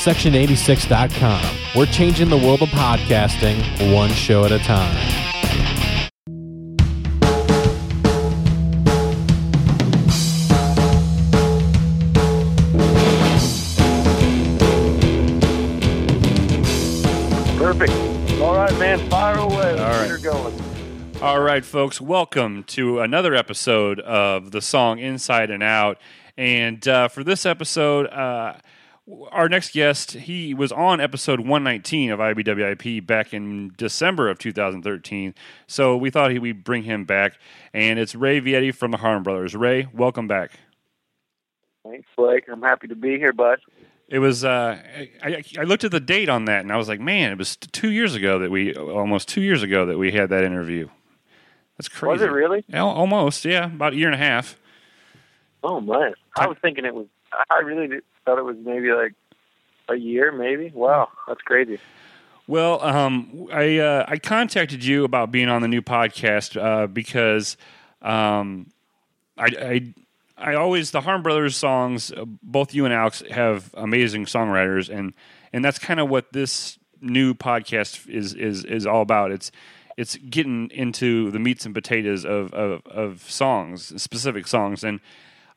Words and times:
Section86.com. 0.00 1.56
We're 1.76 1.84
changing 1.84 2.30
the 2.30 2.36
world 2.38 2.62
of 2.62 2.70
podcasting 2.70 3.94
one 3.94 4.08
show 4.08 4.46
at 4.46 4.50
a 4.50 4.58
time. 4.58 4.96
Perfect. 17.58 17.92
All 18.40 18.54
right, 18.56 18.78
man. 18.78 19.06
Fire 19.10 19.36
away. 19.36 19.72
All 19.72 19.90
right. 19.90 20.08
You're 20.08 20.16
going. 20.16 20.54
All 21.20 21.40
right, 21.40 21.62
folks, 21.62 22.00
welcome 22.00 22.64
to 22.68 23.00
another 23.00 23.34
episode 23.34 24.00
of 24.00 24.50
the 24.50 24.62
song 24.62 24.98
Inside 24.98 25.50
and 25.50 25.62
Out. 25.62 25.98
And 26.38 26.88
uh, 26.88 27.08
for 27.08 27.22
this 27.22 27.44
episode, 27.44 28.06
uh, 28.06 28.54
our 29.30 29.48
next 29.48 29.72
guest, 29.72 30.12
he 30.12 30.54
was 30.54 30.72
on 30.72 31.00
episode 31.00 31.40
119 31.40 32.10
of 32.10 32.18
IBWIP 32.18 33.06
back 33.06 33.32
in 33.32 33.72
December 33.76 34.28
of 34.28 34.38
2013. 34.38 35.34
So 35.66 35.96
we 35.96 36.10
thought 36.10 36.30
he, 36.30 36.38
we'd 36.38 36.64
bring 36.64 36.84
him 36.84 37.04
back. 37.04 37.38
And 37.72 37.98
it's 37.98 38.14
Ray 38.14 38.40
Vietti 38.40 38.74
from 38.74 38.90
the 38.90 38.98
Harmed 38.98 39.24
Brothers. 39.24 39.54
Ray, 39.54 39.88
welcome 39.92 40.28
back. 40.28 40.52
Thanks, 41.84 42.08
Blake. 42.16 42.44
I'm 42.50 42.62
happy 42.62 42.88
to 42.88 42.94
be 42.94 43.18
here, 43.18 43.32
bud. 43.32 43.58
It 44.08 44.18
was. 44.18 44.44
Uh, 44.44 44.76
I, 45.22 45.42
I 45.56 45.62
looked 45.62 45.84
at 45.84 45.92
the 45.92 46.00
date 46.00 46.28
on 46.28 46.46
that, 46.46 46.62
and 46.62 46.72
I 46.72 46.76
was 46.76 46.88
like, 46.88 46.98
"Man, 46.98 47.30
it 47.30 47.38
was 47.38 47.56
two 47.56 47.92
years 47.92 48.16
ago 48.16 48.40
that 48.40 48.50
we 48.50 48.74
almost 48.74 49.28
two 49.28 49.40
years 49.40 49.62
ago 49.62 49.86
that 49.86 49.98
we 49.98 50.10
had 50.10 50.30
that 50.30 50.42
interview." 50.42 50.88
That's 51.78 51.88
crazy. 51.88 52.12
Was 52.12 52.22
it 52.22 52.32
really? 52.32 52.64
Almost, 52.74 53.44
yeah, 53.44 53.66
about 53.66 53.92
a 53.92 53.96
year 53.96 54.08
and 54.08 54.14
a 54.16 54.18
half. 54.18 54.58
Oh 55.62 55.80
man, 55.80 56.14
I 56.36 56.48
was 56.48 56.58
thinking 56.60 56.84
it 56.84 56.94
was. 56.94 57.06
I 57.48 57.60
really 57.60 57.86
did, 57.86 58.02
thought 58.30 58.38
it 58.38 58.44
was 58.44 58.56
maybe 58.64 58.92
like 58.92 59.14
a 59.88 59.96
year, 59.96 60.30
maybe. 60.30 60.70
Wow, 60.74 61.08
that's 61.26 61.40
crazy. 61.42 61.78
Well, 62.46 62.82
um, 62.82 63.48
I 63.52 63.78
uh, 63.78 64.04
I 64.08 64.18
contacted 64.18 64.84
you 64.84 65.04
about 65.04 65.30
being 65.30 65.48
on 65.48 65.62
the 65.62 65.68
new 65.68 65.82
podcast 65.82 66.60
uh, 66.60 66.86
because 66.86 67.56
um, 68.02 68.70
I, 69.36 69.46
I 70.38 70.52
I 70.52 70.54
always 70.54 70.90
the 70.90 71.00
Harmed 71.00 71.22
Brothers 71.24 71.56
songs. 71.56 72.12
uh, 72.12 72.24
Both 72.24 72.74
you 72.74 72.84
and 72.84 72.94
Alex 72.94 73.22
have 73.30 73.74
amazing 73.74 74.26
songwriters, 74.26 74.88
and 74.88 75.12
and 75.52 75.64
that's 75.64 75.78
kind 75.78 76.00
of 76.00 76.08
what 76.08 76.32
this 76.32 76.78
new 77.00 77.34
podcast 77.34 78.08
is 78.08 78.34
is 78.34 78.64
is 78.64 78.86
all 78.86 79.02
about. 79.02 79.32
It's 79.32 79.50
it's 79.96 80.16
getting 80.16 80.70
into 80.70 81.30
the 81.30 81.38
meats 81.38 81.66
and 81.66 81.74
potatoes 81.74 82.24
of 82.24 82.52
of, 82.52 82.86
of 82.86 83.30
songs, 83.30 84.00
specific 84.00 84.46
songs, 84.46 84.82
and 84.84 85.00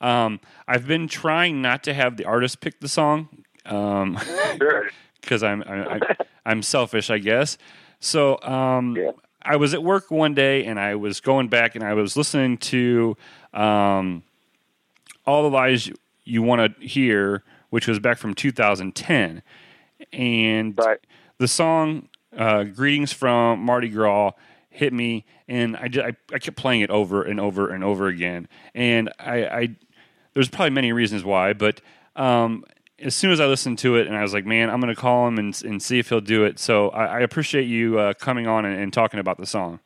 um, 0.03 0.39
I've 0.67 0.85
been 0.87 1.07
trying 1.07 1.61
not 1.61 1.83
to 1.85 1.93
have 1.93 2.17
the 2.17 2.25
artist 2.25 2.59
pick 2.61 2.79
the 2.79 2.87
song. 2.87 3.29
Um, 3.65 4.19
Sure. 4.57 4.89
because 5.21 5.41
I'm 5.41 5.63
I, 5.65 5.95
I, 5.95 5.99
I'm 6.45 6.61
selfish, 6.61 7.09
I 7.09 7.17
guess. 7.17 7.57
So 8.01 8.39
um, 8.43 8.95
Yeah. 8.97 9.11
I 9.41 9.55
was 9.55 9.73
at 9.73 9.81
work 9.83 10.11
one 10.11 10.33
day 10.33 10.65
and 10.65 10.77
I 10.79 10.95
was 10.95 11.19
going 11.21 11.47
back 11.47 11.75
and 11.75 11.83
I 11.83 11.93
was 11.93 12.15
listening 12.17 12.57
to 12.57 13.15
um, 13.53 14.23
all 15.25 15.43
the 15.43 15.49
lies 15.49 15.87
you, 15.87 15.95
you 16.25 16.41
want 16.41 16.77
to 16.79 16.85
hear, 16.85 17.43
which 17.69 17.87
was 17.87 17.99
back 17.99 18.17
from 18.17 18.33
2010, 18.33 19.41
and 20.11 20.77
Right. 20.77 20.99
the 21.37 21.47
song 21.47 22.09
uh, 22.37 22.63
"Greetings 22.63 23.13
from 23.13 23.59
Mardi 23.61 23.89
Gras" 23.89 24.31
hit 24.69 24.91
me, 24.93 25.25
and 25.47 25.75
I, 25.77 25.89
I 26.01 26.11
I 26.33 26.39
kept 26.39 26.57
playing 26.57 26.81
it 26.81 26.89
over 26.89 27.23
and 27.23 27.39
over 27.39 27.69
and 27.69 27.83
over 27.83 28.07
again, 28.07 28.47
and 28.75 29.09
I, 29.19 29.45
I 29.45 29.75
there's 30.33 30.49
probably 30.49 30.71
many 30.71 30.91
reasons 30.91 31.23
why, 31.23 31.53
but 31.53 31.81
um, 32.15 32.63
as 32.99 33.15
soon 33.15 33.31
as 33.31 33.39
I 33.39 33.45
listened 33.45 33.79
to 33.79 33.95
it, 33.97 34.07
and 34.07 34.15
I 34.15 34.21
was 34.21 34.33
like, 34.33 34.45
man, 34.45 34.69
I'm 34.69 34.79
going 34.79 34.93
to 34.93 34.99
call 34.99 35.27
him 35.27 35.37
and 35.37 35.61
and 35.63 35.81
see 35.81 35.99
if 35.99 36.09
he'll 36.09 36.21
do 36.21 36.43
it. 36.43 36.59
So 36.59 36.89
I, 36.89 37.05
I 37.05 37.19
appreciate 37.19 37.65
you 37.65 37.99
uh, 37.99 38.13
coming 38.13 38.47
on 38.47 38.65
and, 38.65 38.79
and 38.79 38.93
talking 38.93 39.19
about 39.19 39.37
the 39.37 39.45
song. 39.45 39.79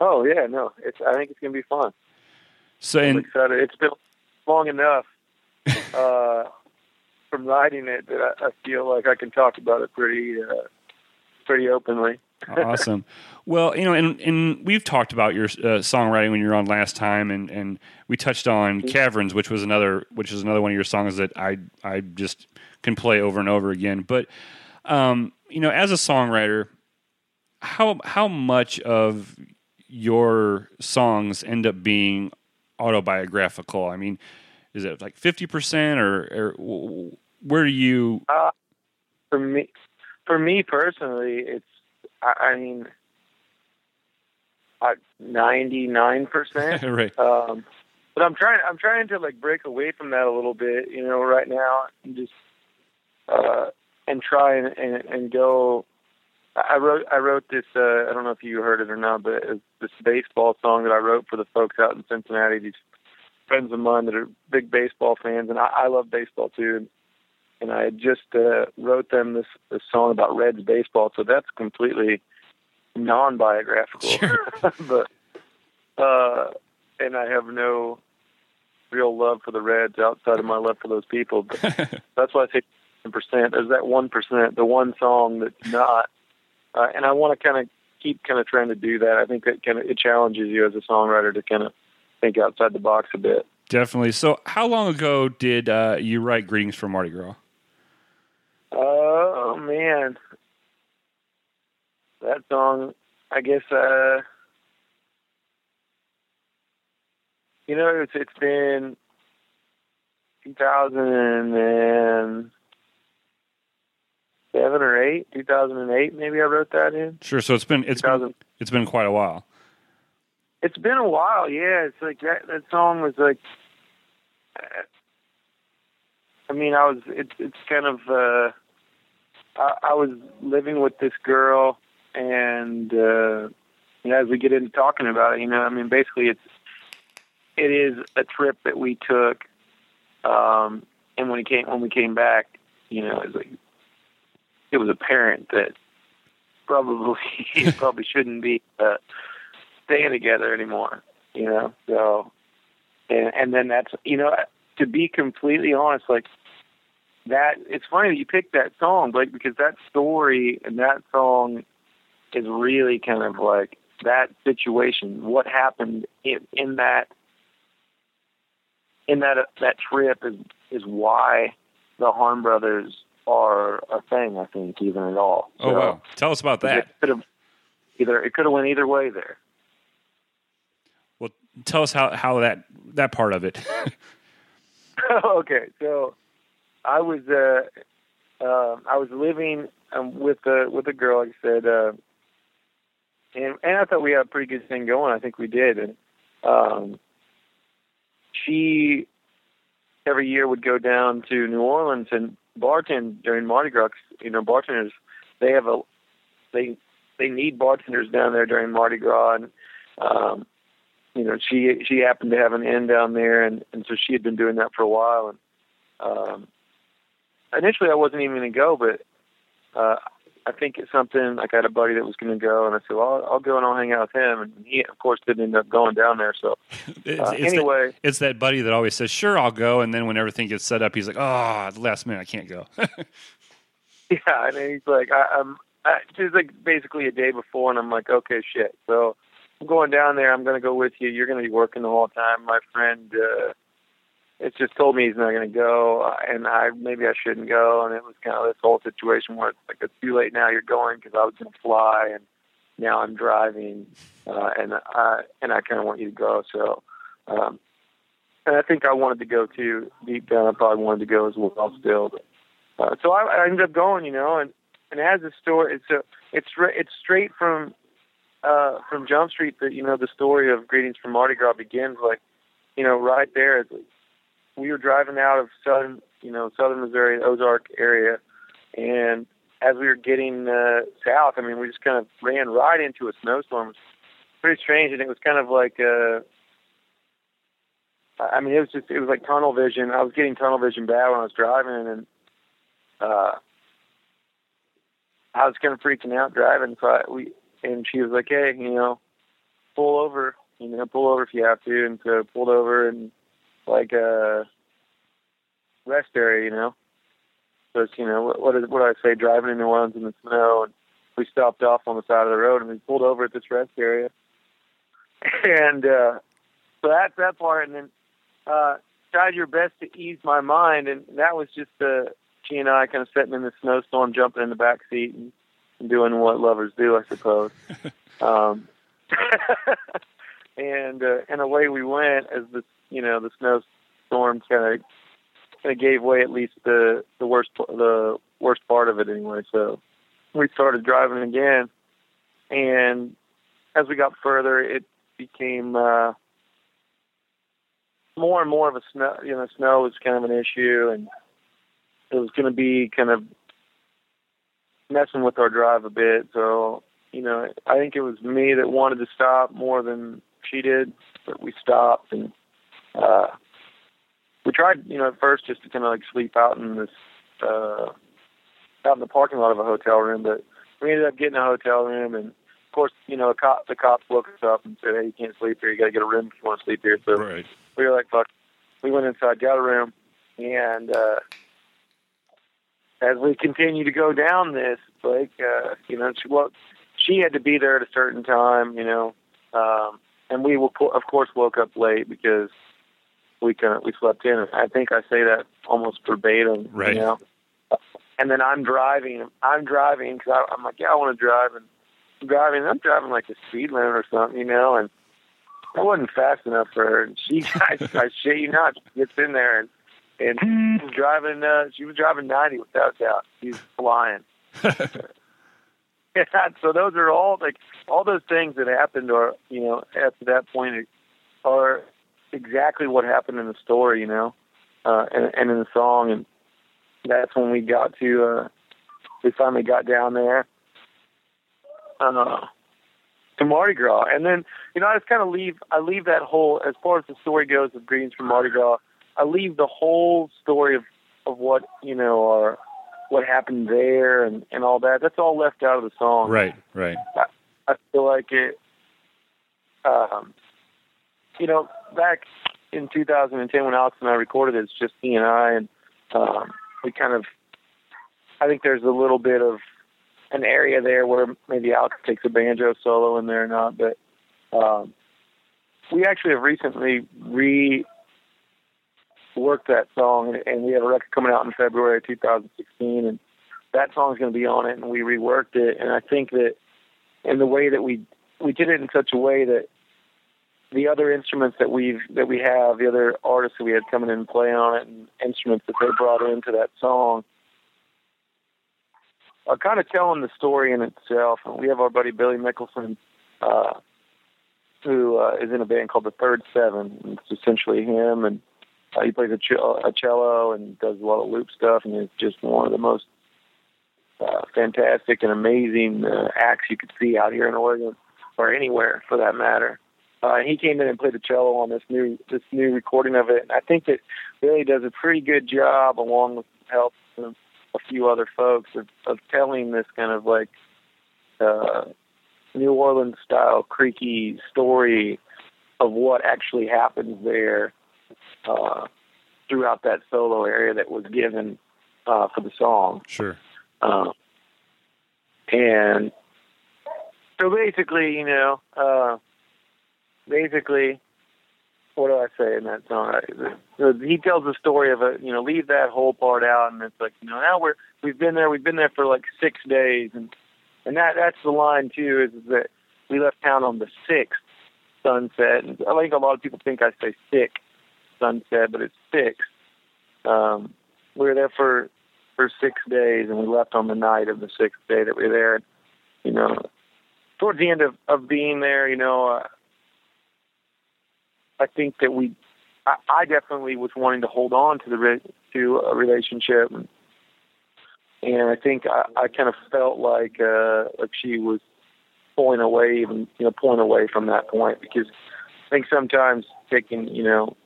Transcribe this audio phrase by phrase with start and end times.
[0.00, 0.72] Oh yeah, no.
[0.82, 0.98] It's.
[1.06, 1.92] I think it's gonna be fun.
[2.78, 3.60] So I'm and excited.
[3.60, 3.90] It's been
[4.46, 5.04] long enough
[5.94, 6.44] uh,
[7.28, 10.66] from writing it that I, I feel like I can talk about it pretty, uh,
[11.44, 12.18] pretty openly.
[12.48, 13.04] Awesome.
[13.46, 16.66] Well, you know, and and we've talked about your uh, songwriting when you were on
[16.66, 17.78] last time, and and
[18.08, 21.32] we touched on Caverns, which was another which is another one of your songs that
[21.36, 22.46] I I just
[22.82, 24.02] can play over and over again.
[24.02, 24.26] But
[24.84, 26.68] um, you know, as a songwriter,
[27.62, 29.36] how how much of
[29.86, 32.30] your songs end up being
[32.78, 33.86] autobiographical?
[33.86, 34.18] I mean,
[34.74, 37.10] is it like fifty percent, or, or
[37.42, 38.22] where do you?
[39.30, 39.68] for me,
[40.26, 41.64] for me personally, it's.
[42.22, 42.86] I, I mean,
[45.18, 46.82] ninety nine percent.
[46.82, 47.16] right.
[47.18, 47.64] Um,
[48.14, 48.58] but I'm trying.
[48.68, 51.84] I'm trying to like break away from that a little bit, you know, right now,
[52.04, 52.32] and just
[53.28, 53.66] uh,
[54.06, 55.84] and try and, and and go.
[56.56, 57.06] I wrote.
[57.10, 57.64] I wrote this.
[57.76, 60.84] Uh, I don't know if you heard it or not, but it's this baseball song
[60.84, 62.58] that I wrote for the folks out in Cincinnati.
[62.58, 62.72] These
[63.46, 66.76] friends of mine that are big baseball fans, and I, I love baseball too.
[66.76, 66.88] And
[67.70, 72.22] I had just uh, wrote them this, this song about Reds baseball, so that's completely
[72.96, 74.08] non-biographical.
[74.08, 74.38] Sure.
[74.88, 75.10] but
[76.02, 76.50] uh,
[76.98, 77.98] and I have no
[78.90, 81.42] real love for the Reds outside of my love for those people.
[81.42, 81.60] But
[82.16, 82.62] that's why I say
[83.10, 83.54] percent.
[83.54, 86.08] is that one percent, the one song that's not.
[86.74, 87.68] Uh, and I want to kind of
[88.02, 89.16] keep kind of trying to do that.
[89.16, 91.72] I think that kind of it challenges you as a songwriter to kind of
[92.20, 93.46] think outside the box a bit.
[93.68, 94.12] Definitely.
[94.12, 97.34] So, how long ago did uh, you write "Greetings from Mardi Gras"?
[98.72, 100.16] Oh man,
[102.22, 102.94] that song.
[103.32, 104.18] I guess uh,
[107.66, 108.96] you know it's it's been
[110.44, 112.50] 2007
[114.54, 117.18] or eight, 2008 maybe I wrote that in.
[117.22, 117.40] Sure.
[117.40, 119.44] So it's been it's been it's been quite a while.
[120.62, 121.86] It's been a while, yeah.
[121.86, 122.46] It's like that.
[122.46, 123.38] That song was like.
[126.48, 126.98] I mean, I was.
[127.06, 128.00] It's it's kind of.
[128.08, 128.50] Uh,
[129.56, 130.10] I, I was
[130.42, 131.78] living with this girl,
[132.14, 133.48] and uh,
[134.02, 136.40] you know, as we get into talking about it, you know, I mean, basically, it's
[137.56, 139.44] it is a trip that we took,
[140.24, 140.84] um,
[141.18, 142.58] and when he came when we came back,
[142.88, 143.50] you know, it was like
[144.70, 145.72] it was apparent that
[146.66, 147.16] probably
[147.76, 148.96] probably shouldn't be uh,
[149.84, 151.02] staying together anymore.
[151.34, 152.32] You know, so
[153.08, 154.34] and and then that's you know
[154.78, 156.26] to be completely honest, like
[157.26, 157.54] that.
[157.68, 161.64] It's funny that you picked that song, Blake, because that story and that song
[162.32, 165.24] is really kind of like that situation.
[165.24, 167.08] What happened in, in that
[169.08, 170.36] in that that trip is
[170.70, 171.54] is why
[171.98, 172.96] the Harmed Brothers
[173.26, 174.38] are a thing.
[174.38, 175.50] I think even at all.
[175.60, 176.02] Oh wow!
[176.16, 176.78] Tell us about that.
[176.78, 177.22] It could have
[177.98, 179.36] either it could have went either way there.
[181.18, 181.30] Well,
[181.64, 182.64] tell us how how that
[182.94, 183.58] that part of it.
[185.24, 186.14] okay, so
[186.84, 191.46] I was uh, uh, I was living um, with a with a girl, like I
[191.46, 191.92] said, uh,
[193.34, 195.12] and and I thought we had a pretty good thing going.
[195.12, 195.96] I think we did, and
[196.42, 196.98] um,
[198.44, 199.06] she
[200.06, 203.90] every year would go down to New Orleans and bartend during Mardi Gras.
[204.20, 204.92] You know, bartenders
[205.40, 205.80] they have a
[206.52, 206.76] they
[207.18, 209.50] they need bartenders down there during Mardi Gras, and
[209.98, 210.46] um,
[211.14, 214.12] you know she she happened to have an inn down there, and and so she
[214.12, 215.28] had been doing that for a while.
[215.28, 215.38] And
[216.00, 216.48] um,
[217.56, 219.02] initially, I wasn't even going to go, but
[219.78, 219.96] uh,
[220.46, 222.74] I think it's something like I had a buddy that was going to go, and
[222.74, 224.98] I said, "Well, I'll, I'll go and I'll hang out with him." And he, of
[224.98, 226.34] course, didn't end up going down there.
[226.40, 226.56] So
[227.04, 229.92] It's, uh, it's that- anyway, it's that buddy that always says, "Sure, I'll go," and
[229.94, 232.48] then when everything gets set up, he's like, "Oh, at the last minute, I can't
[232.48, 232.66] go."
[234.10, 235.56] Yeah, and he's like, I, I'm.
[235.84, 238.76] I, it's like basically a day before, and I'm like, okay, shit.
[238.86, 239.14] So
[239.60, 240.32] I'm going down there.
[240.34, 241.08] I'm going to go with you.
[241.08, 242.44] You're going to be working the whole time.
[242.44, 243.52] My friend, uh,
[244.40, 247.48] it's just told me he's not going to go, uh, and I maybe I shouldn't
[247.48, 247.84] go.
[247.84, 250.48] And it was kind of this whole situation where it's like it's too late now.
[250.48, 252.24] You're going because I was going to fly, and
[252.78, 253.86] now I'm driving,
[254.26, 256.42] uh, and I and I kind of want you to go.
[256.52, 256.82] So.
[257.28, 257.60] Um,
[258.46, 259.92] and I think I wanted to go too.
[260.06, 262.08] Deep down, I probably wanted to go as well still.
[262.08, 262.24] But,
[262.82, 264.50] uh, so I, I ended up going, you know, and
[264.90, 265.74] and it has story.
[265.74, 266.02] It's a
[266.32, 267.74] it's it's straight from
[268.42, 269.56] uh, from Jump Street.
[269.60, 272.20] That you know the story of Greetings from Mardi Gras begins like
[272.76, 273.60] you know right there.
[273.60, 273.72] It's,
[274.56, 278.18] we were driving out of southern you know southern Missouri, Ozark area,
[278.76, 279.26] and
[279.62, 283.08] as we were getting uh, south, I mean, we just kind of ran right into
[283.08, 283.68] a snowstorm.
[283.68, 283.76] It was
[284.40, 285.78] pretty strange, and it was kind of like.
[285.78, 286.20] Uh,
[288.18, 289.90] I mean, it was just it was like tunnel vision.
[289.90, 292.06] I was getting tunnel vision bad when I was driving, and
[293.00, 293.32] uh,
[295.34, 296.76] I was kind of freaking out driving.
[296.80, 297.32] So I, we
[297.62, 299.00] and she was like, "Hey, you know,
[299.74, 300.34] pull over.
[300.58, 303.10] You know, pull over if you have to." And so I pulled over and
[303.70, 304.48] like a
[305.86, 306.74] rest area, you know.
[307.72, 309.14] So it's you know what what, is, what do I say?
[309.14, 310.72] Driving in New Orleans in the snow, and
[311.16, 313.50] we stopped off on the side of the road and we pulled over at this
[313.50, 314.10] rest area.
[315.44, 316.18] And uh,
[316.80, 317.88] so that's that part, and then
[318.46, 318.76] uh,
[319.12, 322.04] tried your best to ease my mind, and that was just uh,
[322.44, 325.30] she and I kind of sitting in the snowstorm, jumping in the back seat and,
[325.78, 327.50] and doing what lovers do, I suppose.
[328.22, 328.66] um,
[330.56, 334.80] and uh, and away we went as the you know the snowstorm kind of
[335.62, 339.42] kind of gave way at least the the worst the worst part of it anyway.
[339.50, 339.80] So
[340.34, 341.68] we started driving again,
[342.50, 343.16] and
[343.74, 344.84] as we got further, it
[345.16, 346.12] became uh,
[348.16, 349.16] more and more of a snow.
[349.24, 351.08] You know, snow was kind of an issue, and
[352.10, 353.24] it was going to be kind of
[354.90, 356.28] messing with our drive a bit.
[356.32, 356.82] So,
[357.12, 360.92] you know, I think it was me that wanted to stop more than she did,
[361.26, 362.32] but we stopped and
[362.94, 363.28] uh,
[364.44, 366.90] we tried, you know, at first just to kind of like sleep out in this,
[367.42, 367.92] uh,
[368.84, 370.44] out in the parking lot of a hotel room, but
[370.80, 373.74] we ended up getting a hotel room and of course, you know, a cop, the
[373.74, 375.72] cops woke us up and said, "Hey, you can't sleep here.
[375.72, 377.44] You got to get a room if you want to sleep here." So right.
[377.76, 378.28] we were like, fuck.
[378.80, 379.92] We went inside, got a room,
[380.38, 381.16] and uh,
[383.02, 386.50] as we continue to go down this, like, uh, you know, she, well,
[386.96, 389.14] she had to be there at a certain time, you know,
[389.52, 389.98] um,
[390.30, 392.50] and we will, of course, woke up late because
[393.42, 394.46] we kind of we slept in.
[394.52, 396.94] I think I say that almost verbatim, Right.
[396.94, 397.18] you know.
[398.18, 399.28] And then I'm driving.
[399.42, 401.64] I'm driving because I'm like, yeah, I want to drive, and
[402.20, 402.64] I'm driving.
[402.64, 404.90] I'm driving like a speed limit or something, you know, and
[405.74, 407.02] I wasn't fast enough for her.
[407.04, 409.68] And she, I, I shit you not, gets in there and
[410.18, 411.42] and she was driving.
[411.42, 413.24] Uh, she was driving 90 without doubt.
[413.40, 414.20] She's flying.
[414.62, 416.24] yeah,
[416.60, 417.56] so those are all like
[417.88, 420.88] all those things that happened, or you know, at that point,
[421.44, 421.82] are
[422.32, 424.34] exactly what happened in the story, you know,
[424.84, 426.26] uh, and, and in the song, and
[427.06, 428.24] that's when we got to.
[428.24, 428.48] Uh,
[429.22, 430.46] we finally got down there.
[432.00, 432.46] Uh,
[433.40, 434.44] to Mardi Gras, and then
[434.74, 435.56] you know I just kind of leave.
[435.70, 438.76] I leave that whole as far as the story goes of Greetings from Mardi Gras.
[439.16, 440.84] I leave the whole story of
[441.26, 442.58] of what you know or
[443.08, 445.00] what happened there and and all that.
[445.00, 446.30] That's all left out of the song.
[446.30, 446.54] Right.
[446.74, 446.96] Right.
[447.66, 448.58] I feel like it.
[449.84, 450.34] Um,
[451.38, 452.24] you know, back
[452.72, 455.68] in 2010 when Alex and I recorded it, it's just he and I, and
[456.14, 456.50] um,
[456.84, 457.24] we kind of.
[458.40, 459.58] I think there's a little bit of
[460.32, 463.98] an area there where maybe Alex takes a banjo solo in there or not, but
[464.56, 464.94] um,
[465.92, 467.84] we actually have recently re
[469.36, 473.18] worked that song, and, we have a record coming out in February 2016, and
[473.72, 476.54] that song's going to be on it, and we reworked it, and I think that
[477.24, 478.00] in the way that we
[478.40, 479.66] we did it in such a way that
[480.72, 484.10] the other instruments that we've that we have, the other artists that we had coming
[484.10, 487.24] in and play on it, and instruments that they brought into that song,
[489.46, 491.40] are kind of telling the story in itself.
[491.44, 492.96] And we have our buddy Billy Mickelson,
[493.42, 493.74] uh,
[494.84, 497.18] who uh, is in a band called the Third Seven.
[497.30, 498.40] It's essentially him, and
[498.96, 501.96] uh, he plays a, ch- a cello and does a lot of loop stuff, and
[501.96, 503.06] is just one of the most
[504.20, 507.96] uh, fantastic and amazing uh, acts you could see out here in Oregon
[508.38, 509.80] or anywhere for that matter.
[510.22, 513.30] Uh, he came in and played the cello on this new this new recording of
[513.30, 513.42] it.
[513.42, 514.00] And I think that
[514.40, 517.34] Billy does a pretty good job, along with help from
[517.74, 520.50] a few other folks, of, of telling this kind of like
[521.40, 521.84] uh,
[522.54, 525.18] New Orleans style creaky story
[525.78, 527.72] of what actually happens there
[528.44, 528.86] uh,
[529.48, 531.58] throughout that solo area that was given
[532.06, 533.00] uh, for the song.
[533.06, 533.36] Sure.
[533.80, 534.12] Um,
[535.50, 536.12] and
[537.40, 539.16] so basically, you know, uh,
[540.30, 541.00] basically,
[541.96, 543.20] what do I say in that song?
[544.00, 546.98] He tells the story of a, you know, leave that whole part out, and it's
[547.00, 550.10] like, you know, now we're we've been there, we've been there for like six days,
[550.14, 550.34] and
[550.86, 552.68] and that that's the line too, is that
[553.10, 554.40] we left town on the sixth
[555.02, 557.56] sunset, and I think a lot of people think I say sick
[558.18, 559.38] sunset, but it's six.
[560.24, 560.72] Um,
[561.16, 561.90] we were there for
[562.36, 565.26] for six days, and we left on the night of the sixth day that we
[565.26, 565.60] were there.
[566.24, 566.56] You know,
[567.38, 569.48] towards the end of of being there, you know, uh,
[571.60, 572.34] I think that we,
[572.86, 575.20] I, I definitely was wanting to hold on to the re-
[575.52, 576.88] to a relationship, and,
[578.22, 581.60] and I think I, I kind of felt like uh, like she was
[582.36, 585.06] pulling away, even you know, pulling away from that point because
[585.66, 587.56] I think sometimes taking you know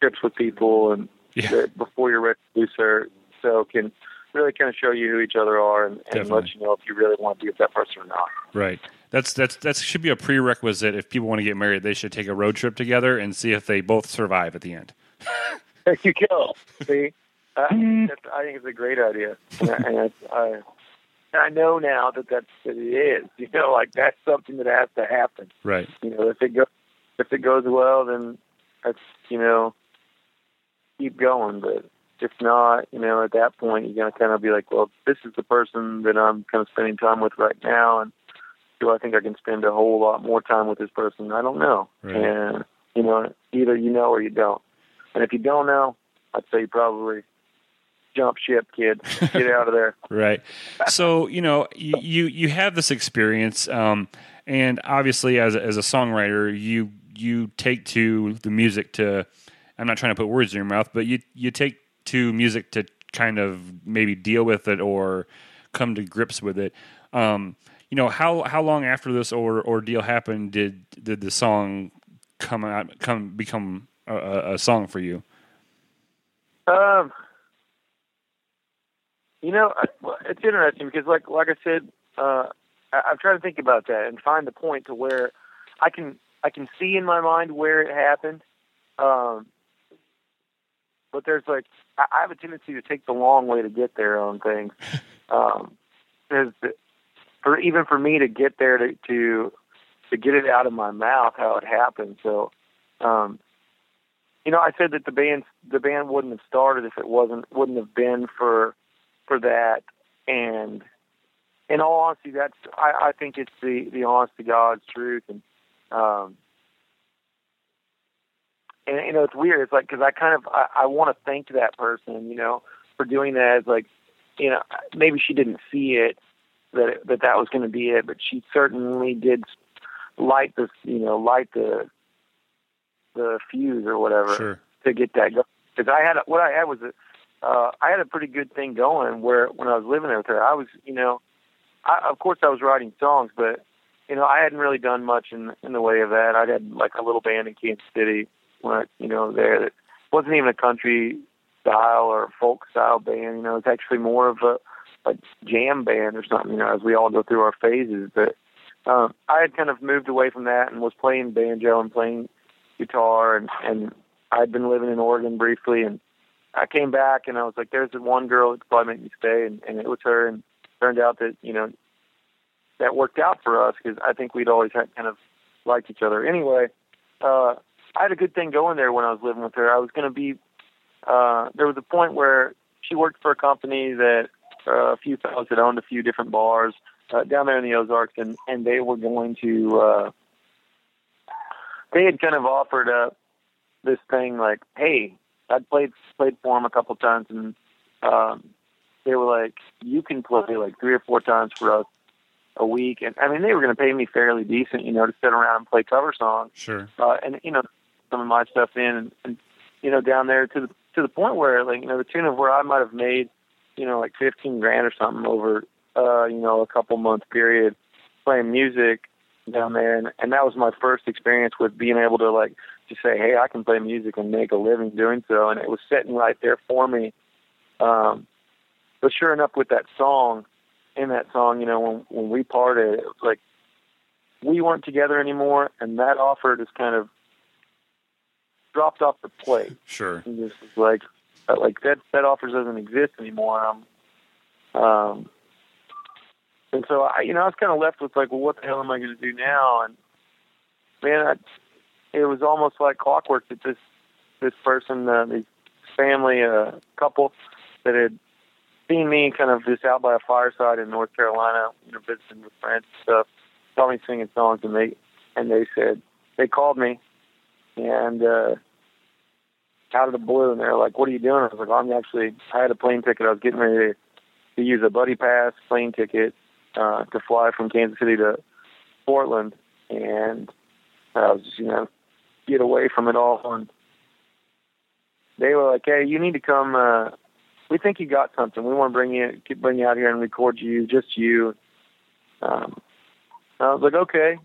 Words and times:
trips 0.00 0.22
with 0.22 0.34
people 0.34 0.92
and 0.92 1.08
Yeah. 1.34 1.66
before 1.76 2.10
you're 2.10 2.20
ready 2.20 2.38
to 2.54 2.66
do 2.66 2.72
so, 2.76 3.04
so 3.42 3.64
can 3.64 3.90
really 4.34 4.52
kind 4.52 4.68
of 4.68 4.74
show 4.76 4.90
you 4.90 5.10
who 5.10 5.20
each 5.20 5.36
other 5.36 5.58
are 5.58 5.86
and, 5.86 6.00
and 6.12 6.28
let 6.30 6.54
you 6.54 6.60
know 6.60 6.72
if 6.72 6.80
you 6.86 6.94
really 6.94 7.16
want 7.18 7.38
to 7.38 7.44
be 7.44 7.50
with 7.50 7.58
that 7.58 7.72
person 7.72 8.02
or 8.02 8.06
not. 8.06 8.28
Right. 8.52 8.80
That's 9.10 9.32
that's 9.32 9.56
that 9.56 9.76
should 9.76 10.02
be 10.02 10.10
a 10.10 10.16
prerequisite 10.16 10.94
if 10.94 11.08
people 11.08 11.28
want 11.28 11.38
to 11.38 11.44
get 11.44 11.56
married. 11.56 11.82
They 11.82 11.94
should 11.94 12.12
take 12.12 12.26
a 12.26 12.34
road 12.34 12.56
trip 12.56 12.76
together 12.76 13.18
and 13.18 13.34
see 13.34 13.52
if 13.52 13.66
they 13.66 13.80
both 13.80 14.06
survive 14.06 14.54
at 14.54 14.60
the 14.60 14.74
end. 14.74 14.92
There 15.84 15.96
you 16.02 16.12
go. 16.28 16.54
See, 16.86 17.12
uh, 17.56 17.68
hmm. 17.70 18.06
I, 18.32 18.38
I 18.38 18.44
think 18.44 18.56
it's 18.56 18.66
a 18.66 18.72
great 18.72 18.98
idea, 18.98 19.36
and, 19.60 19.70
I, 19.70 19.76
and 19.76 19.98
I, 19.98 20.36
I, 20.36 20.60
I 21.38 21.48
know 21.48 21.78
now 21.78 22.10
that 22.10 22.28
that's 22.28 22.46
that 22.64 22.76
it 22.76 23.22
is. 23.22 23.28
You 23.38 23.48
know, 23.54 23.72
like 23.72 23.92
that's 23.92 24.16
something 24.24 24.58
that 24.58 24.66
has 24.66 24.88
to 24.96 25.06
happen. 25.06 25.50
Right. 25.64 25.88
You 26.02 26.10
know, 26.10 26.28
if 26.28 26.42
it 26.42 26.54
goes 26.54 26.66
if 27.18 27.32
it 27.32 27.38
goes 27.38 27.64
well, 27.66 28.04
then 28.04 28.36
that's 28.84 28.98
you 29.30 29.38
know 29.38 29.74
keep 30.98 31.16
going. 31.16 31.60
But 31.60 31.86
if 32.20 32.32
not, 32.42 32.88
you 32.92 32.98
know, 32.98 33.22
at 33.22 33.32
that 33.32 33.56
point 33.56 33.86
you're 33.86 33.94
gonna 33.94 34.18
kind 34.18 34.32
of 34.32 34.42
be 34.42 34.50
like, 34.50 34.70
well, 34.70 34.90
this 35.06 35.16
is 35.24 35.32
the 35.34 35.42
person 35.42 36.02
that 36.02 36.18
I'm 36.18 36.44
kind 36.50 36.60
of 36.60 36.68
spending 36.70 36.98
time 36.98 37.20
with 37.20 37.32
right 37.38 37.56
now, 37.62 38.00
and 38.00 38.12
do 38.80 38.90
I 38.90 38.98
think 38.98 39.14
I 39.14 39.20
can 39.20 39.36
spend 39.36 39.64
a 39.64 39.72
whole 39.72 40.00
lot 40.00 40.22
more 40.22 40.40
time 40.40 40.68
with 40.68 40.78
this 40.78 40.90
person? 40.90 41.32
I 41.32 41.42
don't 41.42 41.58
know. 41.58 41.88
Right. 42.02 42.16
And 42.16 42.64
you 42.94 43.02
know, 43.02 43.32
either 43.52 43.76
you 43.76 43.90
know 43.90 44.10
or 44.10 44.20
you 44.20 44.30
don't. 44.30 44.60
And 45.14 45.24
if 45.24 45.32
you 45.32 45.38
don't 45.38 45.66
know, 45.66 45.96
I'd 46.34 46.44
say 46.52 46.60
you 46.60 46.68
probably 46.68 47.22
jump 48.16 48.36
ship, 48.38 48.66
kid. 48.74 49.00
Get 49.32 49.50
out 49.50 49.68
of 49.68 49.74
there. 49.74 49.94
Right. 50.10 50.40
So 50.86 51.26
you 51.26 51.42
know 51.42 51.68
you 51.76 51.94
you, 52.00 52.26
you 52.26 52.48
have 52.48 52.74
this 52.74 52.90
experience, 52.90 53.68
um, 53.68 54.08
and 54.46 54.80
obviously 54.84 55.38
as 55.38 55.54
a, 55.54 55.62
as 55.62 55.76
a 55.76 55.82
songwriter, 55.82 56.58
you 56.58 56.92
you 57.14 57.50
take 57.56 57.84
to 57.86 58.34
the 58.34 58.50
music 58.50 58.92
to. 58.94 59.26
I'm 59.80 59.86
not 59.86 59.96
trying 59.96 60.10
to 60.10 60.16
put 60.16 60.26
words 60.26 60.52
in 60.52 60.56
your 60.56 60.64
mouth, 60.64 60.90
but 60.92 61.06
you 61.06 61.20
you 61.34 61.50
take 61.50 61.76
to 62.06 62.32
music 62.32 62.72
to 62.72 62.84
kind 63.12 63.38
of 63.38 63.86
maybe 63.86 64.14
deal 64.14 64.44
with 64.44 64.66
it 64.66 64.80
or 64.80 65.26
come 65.72 65.94
to 65.94 66.02
grips 66.02 66.42
with 66.42 66.58
it. 66.58 66.72
Um, 67.12 67.56
you 67.90 67.96
know 67.96 68.08
how 68.08 68.42
how 68.42 68.62
long 68.62 68.84
after 68.84 69.12
this 69.12 69.32
or 69.32 69.66
ordeal 69.66 70.02
happened 70.02 70.52
did 70.52 70.88
did 71.02 71.20
the 71.20 71.30
song 71.30 71.90
come 72.38 72.64
out 72.64 72.98
come 72.98 73.36
become 73.36 73.88
a- 74.06 74.54
a, 74.54 74.58
song 74.58 74.86
for 74.86 74.98
you? 75.00 75.22
Um, 76.66 77.12
you 79.42 79.52
know, 79.52 79.72
it's 80.26 80.40
interesting 80.42 80.86
because, 80.86 81.06
like, 81.06 81.28
like 81.28 81.48
I 81.48 81.54
said, 81.62 81.88
uh, 82.16 82.48
I, 82.92 83.02
I'm 83.10 83.18
trying 83.18 83.36
to 83.36 83.42
think 83.42 83.58
about 83.58 83.86
that 83.86 84.06
and 84.06 84.20
find 84.20 84.46
the 84.46 84.52
point 84.52 84.86
to 84.86 84.94
where 84.94 85.32
I 85.80 85.90
can 85.90 86.18
I 86.42 86.50
can 86.50 86.68
see 86.78 86.96
in 86.96 87.04
my 87.04 87.20
mind 87.20 87.52
where 87.52 87.80
it 87.82 87.94
happened. 87.94 88.42
Um, 88.98 89.46
but 91.12 91.24
there's 91.24 91.44
like 91.46 91.64
I, 91.96 92.06
I 92.12 92.20
have 92.22 92.30
a 92.30 92.34
tendency 92.34 92.74
to 92.74 92.82
take 92.82 93.06
the 93.06 93.12
long 93.12 93.46
way 93.46 93.62
to 93.62 93.68
get 93.68 93.94
there 93.96 94.18
on 94.20 94.40
things. 94.40 94.72
Um, 95.30 95.76
there's 96.30 96.54
the, 96.62 96.72
for 97.42 97.58
even 97.58 97.84
for 97.84 97.98
me 97.98 98.18
to 98.18 98.28
get 98.28 98.58
there 98.58 98.78
to 98.78 98.96
to 99.06 99.52
to 100.10 100.16
get 100.16 100.34
it 100.34 100.46
out 100.46 100.66
of 100.66 100.72
my 100.72 100.90
mouth 100.90 101.34
how 101.36 101.56
it 101.56 101.64
happened. 101.64 102.16
So, 102.22 102.50
um, 103.00 103.38
you 104.44 104.52
know, 104.52 104.58
I 104.58 104.70
said 104.78 104.92
that 104.92 105.04
the 105.04 105.12
band 105.12 105.44
the 105.68 105.80
band 105.80 106.08
wouldn't 106.08 106.32
have 106.32 106.46
started 106.46 106.84
if 106.84 106.98
it 106.98 107.08
wasn't 107.08 107.44
wouldn't 107.52 107.78
have 107.78 107.94
been 107.94 108.26
for 108.36 108.74
for 109.26 109.38
that. 109.40 109.82
And 110.26 110.82
in 111.68 111.80
all 111.80 112.00
honesty, 112.00 112.30
that's 112.30 112.56
I, 112.76 113.08
I 113.08 113.12
think 113.12 113.38
it's 113.38 113.52
the 113.62 113.88
the 113.92 114.04
honest 114.04 114.36
to 114.38 114.42
God's 114.42 114.82
truth. 114.92 115.24
And 115.28 115.42
um, 115.90 116.36
and 118.86 119.06
you 119.06 119.12
know, 119.12 119.24
it's 119.24 119.34
weird. 119.34 119.60
It's 119.60 119.72
like 119.72 119.88
because 119.88 120.02
I 120.02 120.10
kind 120.10 120.34
of 120.34 120.48
I, 120.52 120.66
I 120.82 120.86
want 120.86 121.14
to 121.14 121.22
thank 121.24 121.48
that 121.48 121.76
person, 121.76 122.30
you 122.30 122.36
know, 122.36 122.62
for 122.96 123.04
doing 123.04 123.34
that. 123.34 123.58
As 123.60 123.66
like, 123.66 123.86
you 124.38 124.50
know, 124.50 124.62
maybe 124.96 125.20
she 125.24 125.34
didn't 125.34 125.58
see 125.70 125.92
it 125.92 126.18
that 126.72 127.00
that 127.06 127.22
that 127.22 127.36
was 127.36 127.48
going 127.50 127.62
to 127.62 127.68
be 127.68 127.90
it, 127.90 128.06
but 128.06 128.16
she 128.20 128.42
certainly 128.52 129.14
did 129.14 129.44
light 130.16 130.54
the 130.56 130.68
you 130.84 130.98
know 130.98 131.16
light 131.18 131.48
the 131.54 131.88
the 133.14 133.38
fuse 133.50 133.86
or 133.86 133.98
whatever 133.98 134.36
Sure. 134.36 134.60
to 134.84 134.92
get 134.92 135.12
that 135.14 135.32
going. 135.32 135.44
Because 135.76 135.92
I 135.92 136.06
had 136.06 136.16
a, 136.16 136.20
what 136.26 136.40
I 136.40 136.50
had 136.50 136.64
was 136.64 136.78
a 136.82 136.92
uh, 137.46 137.70
I 137.80 137.90
had 137.90 138.00
a 138.00 138.04
pretty 138.04 138.26
good 138.26 138.52
thing 138.52 138.74
going 138.74 139.22
where 139.22 139.46
when 139.48 139.68
I 139.68 139.76
was 139.76 139.84
living 139.86 140.08
there 140.08 140.18
with 140.18 140.26
her, 140.26 140.42
I 140.42 140.54
was 140.54 140.66
you 140.84 140.92
know, 140.94 141.20
I, 141.84 142.08
of 142.10 142.18
course 142.18 142.38
I 142.42 142.48
was 142.48 142.60
writing 142.60 142.92
songs, 142.98 143.30
but 143.36 143.64
you 144.08 144.16
know 144.16 144.24
I 144.24 144.40
hadn't 144.40 144.58
really 144.58 144.78
done 144.78 145.04
much 145.04 145.28
in 145.32 145.52
in 145.62 145.72
the 145.72 145.80
way 145.80 146.00
of 146.00 146.10
that. 146.10 146.34
I 146.34 146.50
had 146.50 146.72
like 146.72 146.94
a 146.98 147.04
little 147.04 147.20
band 147.20 147.48
in 147.48 147.54
Kansas 147.54 147.84
City 147.94 148.28
when 148.60 148.74
I, 148.74 148.84
you 148.98 149.08
know 149.08 149.32
there 149.32 149.60
that 149.60 149.72
wasn't 150.12 150.34
even 150.34 150.48
a 150.48 150.54
country 150.54 151.18
style 151.60 152.04
or 152.04 152.28
folk 152.40 152.66
style 152.70 152.98
band. 152.98 153.36
You 153.36 153.42
know, 153.42 153.56
it's 153.56 153.66
actually 153.66 153.98
more 153.98 154.28
of 154.28 154.38
a 154.42 154.58
a 155.08 155.46
jam 155.46 155.84
band 155.84 156.16
or 156.16 156.24
something. 156.24 156.52
You 156.52 156.58
know, 156.58 156.74
as 156.74 156.82
we 156.82 156.94
all 156.94 157.10
go 157.10 157.22
through 157.22 157.40
our 157.40 157.54
phases, 157.60 158.10
but. 158.14 158.36
Um, 158.86 159.12
I 159.28 159.40
had 159.42 159.54
kind 159.54 159.68
of 159.68 159.82
moved 159.82 160.08
away 160.08 160.30
from 160.30 160.44
that 160.44 160.72
and 160.72 160.80
was 160.80 160.94
playing 160.98 161.32
banjo 161.32 161.78
and 161.78 161.92
playing 161.92 162.30
guitar 162.78 163.36
and 163.36 163.50
and 163.62 163.92
I'd 164.30 164.52
been 164.52 164.70
living 164.70 164.90
in 164.90 164.98
Oregon 164.98 165.36
briefly 165.36 165.82
and 165.82 166.00
I 166.54 166.66
came 166.66 166.90
back 166.90 167.22
and 167.26 167.38
I 167.38 167.44
was 167.44 167.54
like, 167.56 167.70
there's 167.70 167.90
the 167.90 168.00
one 168.00 168.26
girl 168.26 168.52
that 168.52 168.60
could 168.60 168.68
probably 168.68 168.94
make 168.94 169.02
me 169.02 169.10
stay 169.18 169.46
and, 169.46 169.60
and 169.68 169.78
it 169.78 169.88
was 169.88 169.98
her 170.04 170.26
and 170.26 170.42
turned 170.80 170.98
out 170.98 171.18
that, 171.18 171.36
you 171.42 171.52
know, 171.52 171.70
that 172.78 172.96
worked 172.96 173.18
out 173.18 173.40
for 173.42 173.66
us 173.66 173.74
because 173.82 173.98
I 174.04 174.12
think 174.12 174.34
we'd 174.34 174.48
always 174.48 174.70
had 174.72 174.94
kind 174.94 175.08
of 175.08 175.16
liked 175.64 175.90
each 175.90 176.02
other. 176.02 176.24
Anyway, 176.24 176.68
uh, 177.20 177.54
I 177.96 178.02
had 178.02 178.12
a 178.12 178.16
good 178.16 178.34
thing 178.34 178.50
going 178.50 178.76
there 178.76 178.92
when 178.92 179.04
I 179.04 179.12
was 179.12 179.20
living 179.22 179.42
with 179.42 179.54
her. 179.54 179.70
I 179.70 179.78
was 179.78 179.90
going 179.92 180.08
to 180.08 180.14
be, 180.14 180.34
uh, 181.06 181.50
there 181.54 181.66
was 181.66 181.76
a 181.76 181.82
point 181.82 182.14
where 182.14 182.54
she 182.80 182.94
worked 182.94 183.20
for 183.20 183.30
a 183.30 183.36
company 183.36 183.92
that 183.94 184.28
a 184.92 184.96
few 184.96 185.16
fellows 185.16 185.46
that 185.50 185.58
owned 185.58 185.78
a 185.78 185.82
few 185.82 186.02
different 186.02 186.30
bars 186.30 186.74
uh, 187.12 187.24
down 187.24 187.46
there 187.46 187.58
in 187.58 187.64
the 187.64 187.74
Ozarks, 187.74 188.14
and 188.16 188.36
and 188.46 188.64
they 188.64 188.80
were 188.80 188.96
going 188.96 189.36
to. 189.42 189.80
Uh, 189.80 190.10
they 191.92 192.04
had 192.04 192.20
kind 192.20 192.34
of 192.34 192.44
offered 192.44 192.88
up 192.88 193.16
this 193.84 193.98
thing 194.10 194.36
like, 194.36 194.60
"Hey, 194.76 195.14
I'd 195.48 195.68
played 195.70 195.92
played 196.16 196.36
for 196.42 196.56
them 196.56 196.64
a 196.64 196.70
couple 196.70 196.94
times, 196.96 197.26
and 197.30 197.54
um, 198.02 198.44
they 199.04 199.14
were 199.14 199.24
like, 199.42 199.54
you 199.82 200.02
can 200.02 200.22
play 200.22 200.56
like 200.56 200.78
three 200.78 200.92
or 200.94 201.00
four 201.00 201.20
times 201.20 201.52
for 201.56 201.72
us 201.80 201.86
a 202.56 202.66
week, 202.66 203.00
and 203.02 203.14
I 203.20 203.28
mean 203.28 203.42
they 203.42 203.54
were 203.54 203.62
going 203.62 203.74
to 203.74 203.80
pay 203.82 203.92
me 203.92 204.04
fairly 204.06 204.44
decent, 204.44 204.84
you 204.84 204.92
know, 204.92 205.06
to 205.06 205.14
sit 205.22 205.32
around 205.32 205.56
and 205.56 205.66
play 205.70 205.82
cover 205.82 206.12
songs, 206.12 206.50
Sure. 206.54 206.88
uh, 206.98 207.16
and 207.24 207.40
you 207.42 207.50
know 207.50 207.62
some 208.10 208.20
of 208.20 208.26
my 208.26 208.44
stuff 208.44 208.70
in, 208.76 208.82
and, 208.82 209.12
and 209.24 209.36
you 209.80 209.90
know 209.90 210.00
down 210.00 210.26
there 210.26 210.46
to 210.46 210.60
the 210.62 210.68
to 210.94 211.02
the 211.02 211.08
point 211.08 211.36
where 211.36 211.64
like 211.64 211.80
you 211.80 211.86
know 211.86 211.96
the 211.98 212.04
tune 212.04 212.26
of 212.26 212.36
where 212.36 212.50
I 212.52 212.62
might 212.62 212.80
have 212.80 212.92
made 212.92 213.30
you 213.78 213.86
know 213.86 214.00
like 214.00 214.12
fifteen 214.18 214.60
grand 214.60 214.86
or 214.86 214.92
something 214.98 215.26
over 215.26 215.64
uh, 215.96 216.24
you 216.24 216.38
know 216.38 216.60
a 216.60 216.66
couple 216.66 216.96
month 216.96 217.22
period 217.30 217.74
playing 218.24 218.50
music 218.50 219.04
down 219.50 219.72
there, 219.72 219.96
and 219.96 220.08
and 220.18 220.32
that 220.32 220.44
was 220.44 220.54
my 220.56 220.70
first 220.80 221.08
experience 221.08 221.54
with 221.58 221.76
being 221.78 221.96
able 221.96 222.18
to 222.18 222.30
like 222.30 222.54
to 222.88 222.94
say, 222.96 223.16
hey, 223.16 223.36
I 223.42 223.48
can 223.48 223.64
play 223.64 223.78
music 223.78 224.16
and 224.16 224.30
make 224.30 224.52
a 224.52 224.56
living 224.56 224.90
doing 224.90 225.22
so, 225.28 225.48
and 225.48 225.60
it 225.60 225.68
was 225.68 225.80
sitting 225.88 226.14
right 226.14 226.36
there 226.42 226.58
for 226.66 226.88
me. 226.88 227.12
Um, 227.80 228.26
but 229.00 229.12
sure 229.16 229.32
enough, 229.32 229.52
with 229.56 229.68
that 229.68 229.84
song, 229.96 230.44
in 230.96 231.10
that 231.10 231.26
song, 231.32 231.60
you 231.60 231.66
know, 231.66 231.80
when 231.80 232.06
when 232.08 232.30
we 232.30 232.42
parted, 232.42 232.98
it 232.98 233.04
was 233.04 233.16
like 233.22 233.40
we 234.42 234.60
weren't 234.60 234.84
together 234.84 235.20
anymore, 235.20 235.70
and 235.80 235.98
that 235.98 236.18
offer 236.18 236.56
just 236.56 236.74
kind 236.74 236.94
of 236.94 237.08
dropped 238.74 239.02
off 239.02 239.16
the 239.22 239.28
plate. 239.28 239.76
Sure. 239.86 240.22
And 240.26 240.38
just 240.38 240.60
was 240.60 240.70
like, 240.76 241.02
uh, 241.48 241.56
like 241.58 241.80
that 241.82 241.98
that 242.12 242.24
offer 242.24 242.46
doesn't 242.46 242.76
exist 242.76 243.12
anymore. 243.18 243.64
Um, 243.64 243.86
um, 244.80 245.30
and 246.72 246.84
so 246.86 247.02
I, 247.02 247.22
you 247.22 247.32
know, 247.32 247.40
I 247.40 247.46
was 247.46 247.54
kind 247.58 247.72
of 247.72 247.78
left 247.78 248.00
with 248.00 248.14
like, 248.16 248.30
well, 248.30 248.40
what 248.40 248.56
the 248.56 248.66
hell 248.66 248.80
am 248.80 248.90
I 248.90 248.98
going 248.98 249.16
to 249.16 249.20
do 249.20 249.32
now? 249.32 249.82
And 249.84 249.96
man, 251.02 251.26
I, 251.26 251.32
it 252.16 252.24
was 252.24 252.42
almost 252.42 252.76
like 252.80 252.98
clockwork 252.98 253.48
that 253.48 253.62
this 253.64 253.76
this 254.40 254.54
person, 254.64 255.08
uh, 255.08 255.24
this 255.26 255.44
family, 255.96 256.42
uh, 256.42 256.72
couple 256.96 257.32
that 257.84 257.94
had 257.94 258.18
seen 258.88 259.08
me 259.08 259.32
kind 259.36 259.50
of 259.50 259.64
just 259.64 259.84
out 259.84 260.02
by 260.02 260.14
a 260.14 260.18
fireside 260.26 260.78
in 260.78 260.90
North 260.90 261.14
Carolina, 261.16 261.70
you 261.86 261.92
know, 261.92 262.00
visiting 262.00 262.42
with 262.44 262.52
friends 262.60 262.84
and 262.84 263.02
stuff, 263.02 263.26
saw 263.74 263.90
me 263.90 263.98
singing 264.06 264.28
songs, 264.34 264.60
and 264.62 264.74
they 264.74 264.94
and 265.36 265.50
they 265.50 265.66
said 265.74 266.00
they 266.36 266.46
called 266.46 266.76
me 266.76 267.00
and 267.78 268.22
uh, 268.22 268.54
out 269.94 270.08
of 270.08 270.12
the 270.12 270.18
blue, 270.18 270.52
and 270.52 270.60
they're 270.60 270.76
like, 270.76 270.98
"What 270.98 271.08
are 271.08 271.12
you 271.12 271.18
doing?" 271.18 271.42
I 271.42 271.54
was 271.54 271.58
like, 271.58 271.68
"I'm 271.68 271.92
actually 271.92 272.34
I 272.52 272.62
had 272.62 272.70
a 272.70 272.74
plane 272.74 273.02
ticket. 273.02 273.26
I 273.26 273.30
was 273.30 273.40
getting 273.40 273.58
ready 273.60 273.92
to, 273.92 273.96
to 274.56 274.62
use 274.62 274.82
a 274.84 274.90
buddy 274.90 275.14
pass 275.16 275.52
plane 275.68 275.92
ticket 275.92 276.34
uh, 276.76 277.04
to 277.04 277.20
fly 277.26 277.50
from 277.56 277.70
Kansas 277.70 277.98
City 277.98 278.16
to 278.16 278.38
Portland, 279.06 279.54
and 279.90 280.50
I 281.14 281.32
was 281.32 281.42
just, 281.42 281.58
you 281.58 281.66
know 281.66 281.88
get 282.46 282.60
away 282.60 282.88
from 282.94 283.08
it 283.08 283.16
all 283.16 283.40
and." 283.52 283.70
They 285.38 285.54
were 285.54 285.70
like, 285.70 285.82
"Hey, 285.84 286.04
you 286.04 286.18
need 286.18 286.32
to 286.32 286.40
come. 286.40 286.74
Uh, 286.74 287.10
we 287.70 287.78
think 287.78 288.00
you 288.00 288.06
got 288.06 288.32
something. 288.34 288.64
We 288.64 288.74
want 288.74 288.92
to 288.92 288.96
bring 288.96 289.12
you 289.12 289.40
bring 289.56 289.78
you 289.78 289.86
out 289.86 289.96
here 289.96 290.10
and 290.10 290.20
record 290.20 290.58
you, 290.60 290.86
just 290.86 291.16
you." 291.16 291.54
Um, 292.42 292.80
I 293.60 293.72
was 293.74 293.82
like, 293.82 293.94
"Okay, 293.94 294.38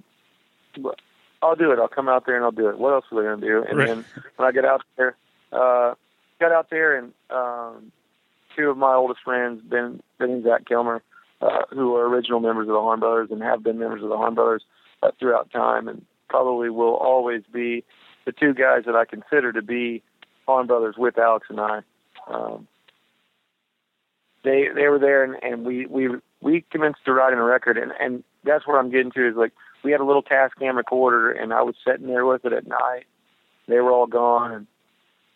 But 0.78 1.00
I'll 1.42 1.56
do 1.56 1.72
it. 1.72 1.80
I'll 1.80 1.88
come 1.88 2.08
out 2.10 2.26
there 2.26 2.36
and 2.36 2.46
I'll 2.46 2.52
do 2.52 2.70
it. 2.70 2.78
What 2.78 2.94
else 2.94 3.06
are 3.12 3.16
they 3.22 3.28
going 3.28 3.42
to 3.42 3.46
do?" 3.48 3.66
And 3.68 3.80
Right. 3.80 3.88
then 3.88 4.06
when 4.36 4.48
I 4.48 4.52
get 4.52 4.66
out 4.66 4.84
there, 4.98 5.16
uh, 5.53 5.93
got 6.39 6.51
out 6.51 6.69
there 6.69 6.98
and 6.98 7.13
um, 7.29 7.91
two 8.55 8.69
of 8.69 8.77
my 8.77 8.93
oldest 8.93 9.22
friends, 9.24 9.62
Ben, 9.63 10.01
Ben 10.19 10.29
and 10.29 10.43
Zach 10.43 10.65
Kilmer, 10.65 11.01
uh, 11.41 11.63
who 11.72 11.95
are 11.95 12.07
original 12.07 12.39
members 12.39 12.67
of 12.67 12.74
the 12.74 12.81
Harmed 12.81 13.01
Brothers 13.01 13.29
and 13.31 13.41
have 13.41 13.63
been 13.63 13.79
members 13.79 14.03
of 14.03 14.09
the 14.09 14.18
Harmed 14.18 14.35
Brothers 14.35 14.63
uh, 15.01 15.11
throughout 15.20 15.51
time, 15.51 15.87
and 15.87 16.05
probably 16.29 16.70
will 16.70 16.96
always 16.96 17.44
be 17.51 17.83
the 18.25 18.31
two 18.31 18.53
guys 18.53 18.83
that 18.85 18.96
I 18.96 19.05
consider 19.05 19.51
to 19.53 19.61
be 19.61 20.01
Harmed 20.48 20.68
Brothers 20.68 20.96
with 20.98 21.18
Alex 21.18 21.48
and 21.50 21.59
I. 21.59 21.81
Um, 22.27 22.68
they 24.44 24.68
they 24.74 24.87
were 24.87 25.00
there, 25.00 25.24
and, 25.24 25.42
and 25.42 25.66
we 25.66 25.85
we 25.85 26.09
we 26.42 26.66
commenced 26.72 27.05
to 27.05 27.13
writing 27.13 27.39
a 27.39 27.44
record, 27.44 27.77
and 27.77 27.92
and 28.00 28.24
that's 28.44 28.68
what 28.68 28.77
I'm 28.77 28.92
getting 28.92 29.11
to 29.11 29.27
is 29.27 29.35
like 29.35 29.53
we 29.83 29.92
had 29.92 30.01
a 30.01 30.05
little 30.05 30.24
Tascam 30.24 30.75
recorder, 30.75 31.31
and 31.31 31.53
I 31.53 31.61
was 31.61 31.75
sitting 31.85 32.07
there 32.07 32.25
with 32.25 32.46
it 32.46 32.53
at 32.53 32.68
night. 32.68 33.05
They 33.68 33.79
were 33.79 33.92
all 33.92 34.07
gone, 34.07 34.51
and 34.51 34.68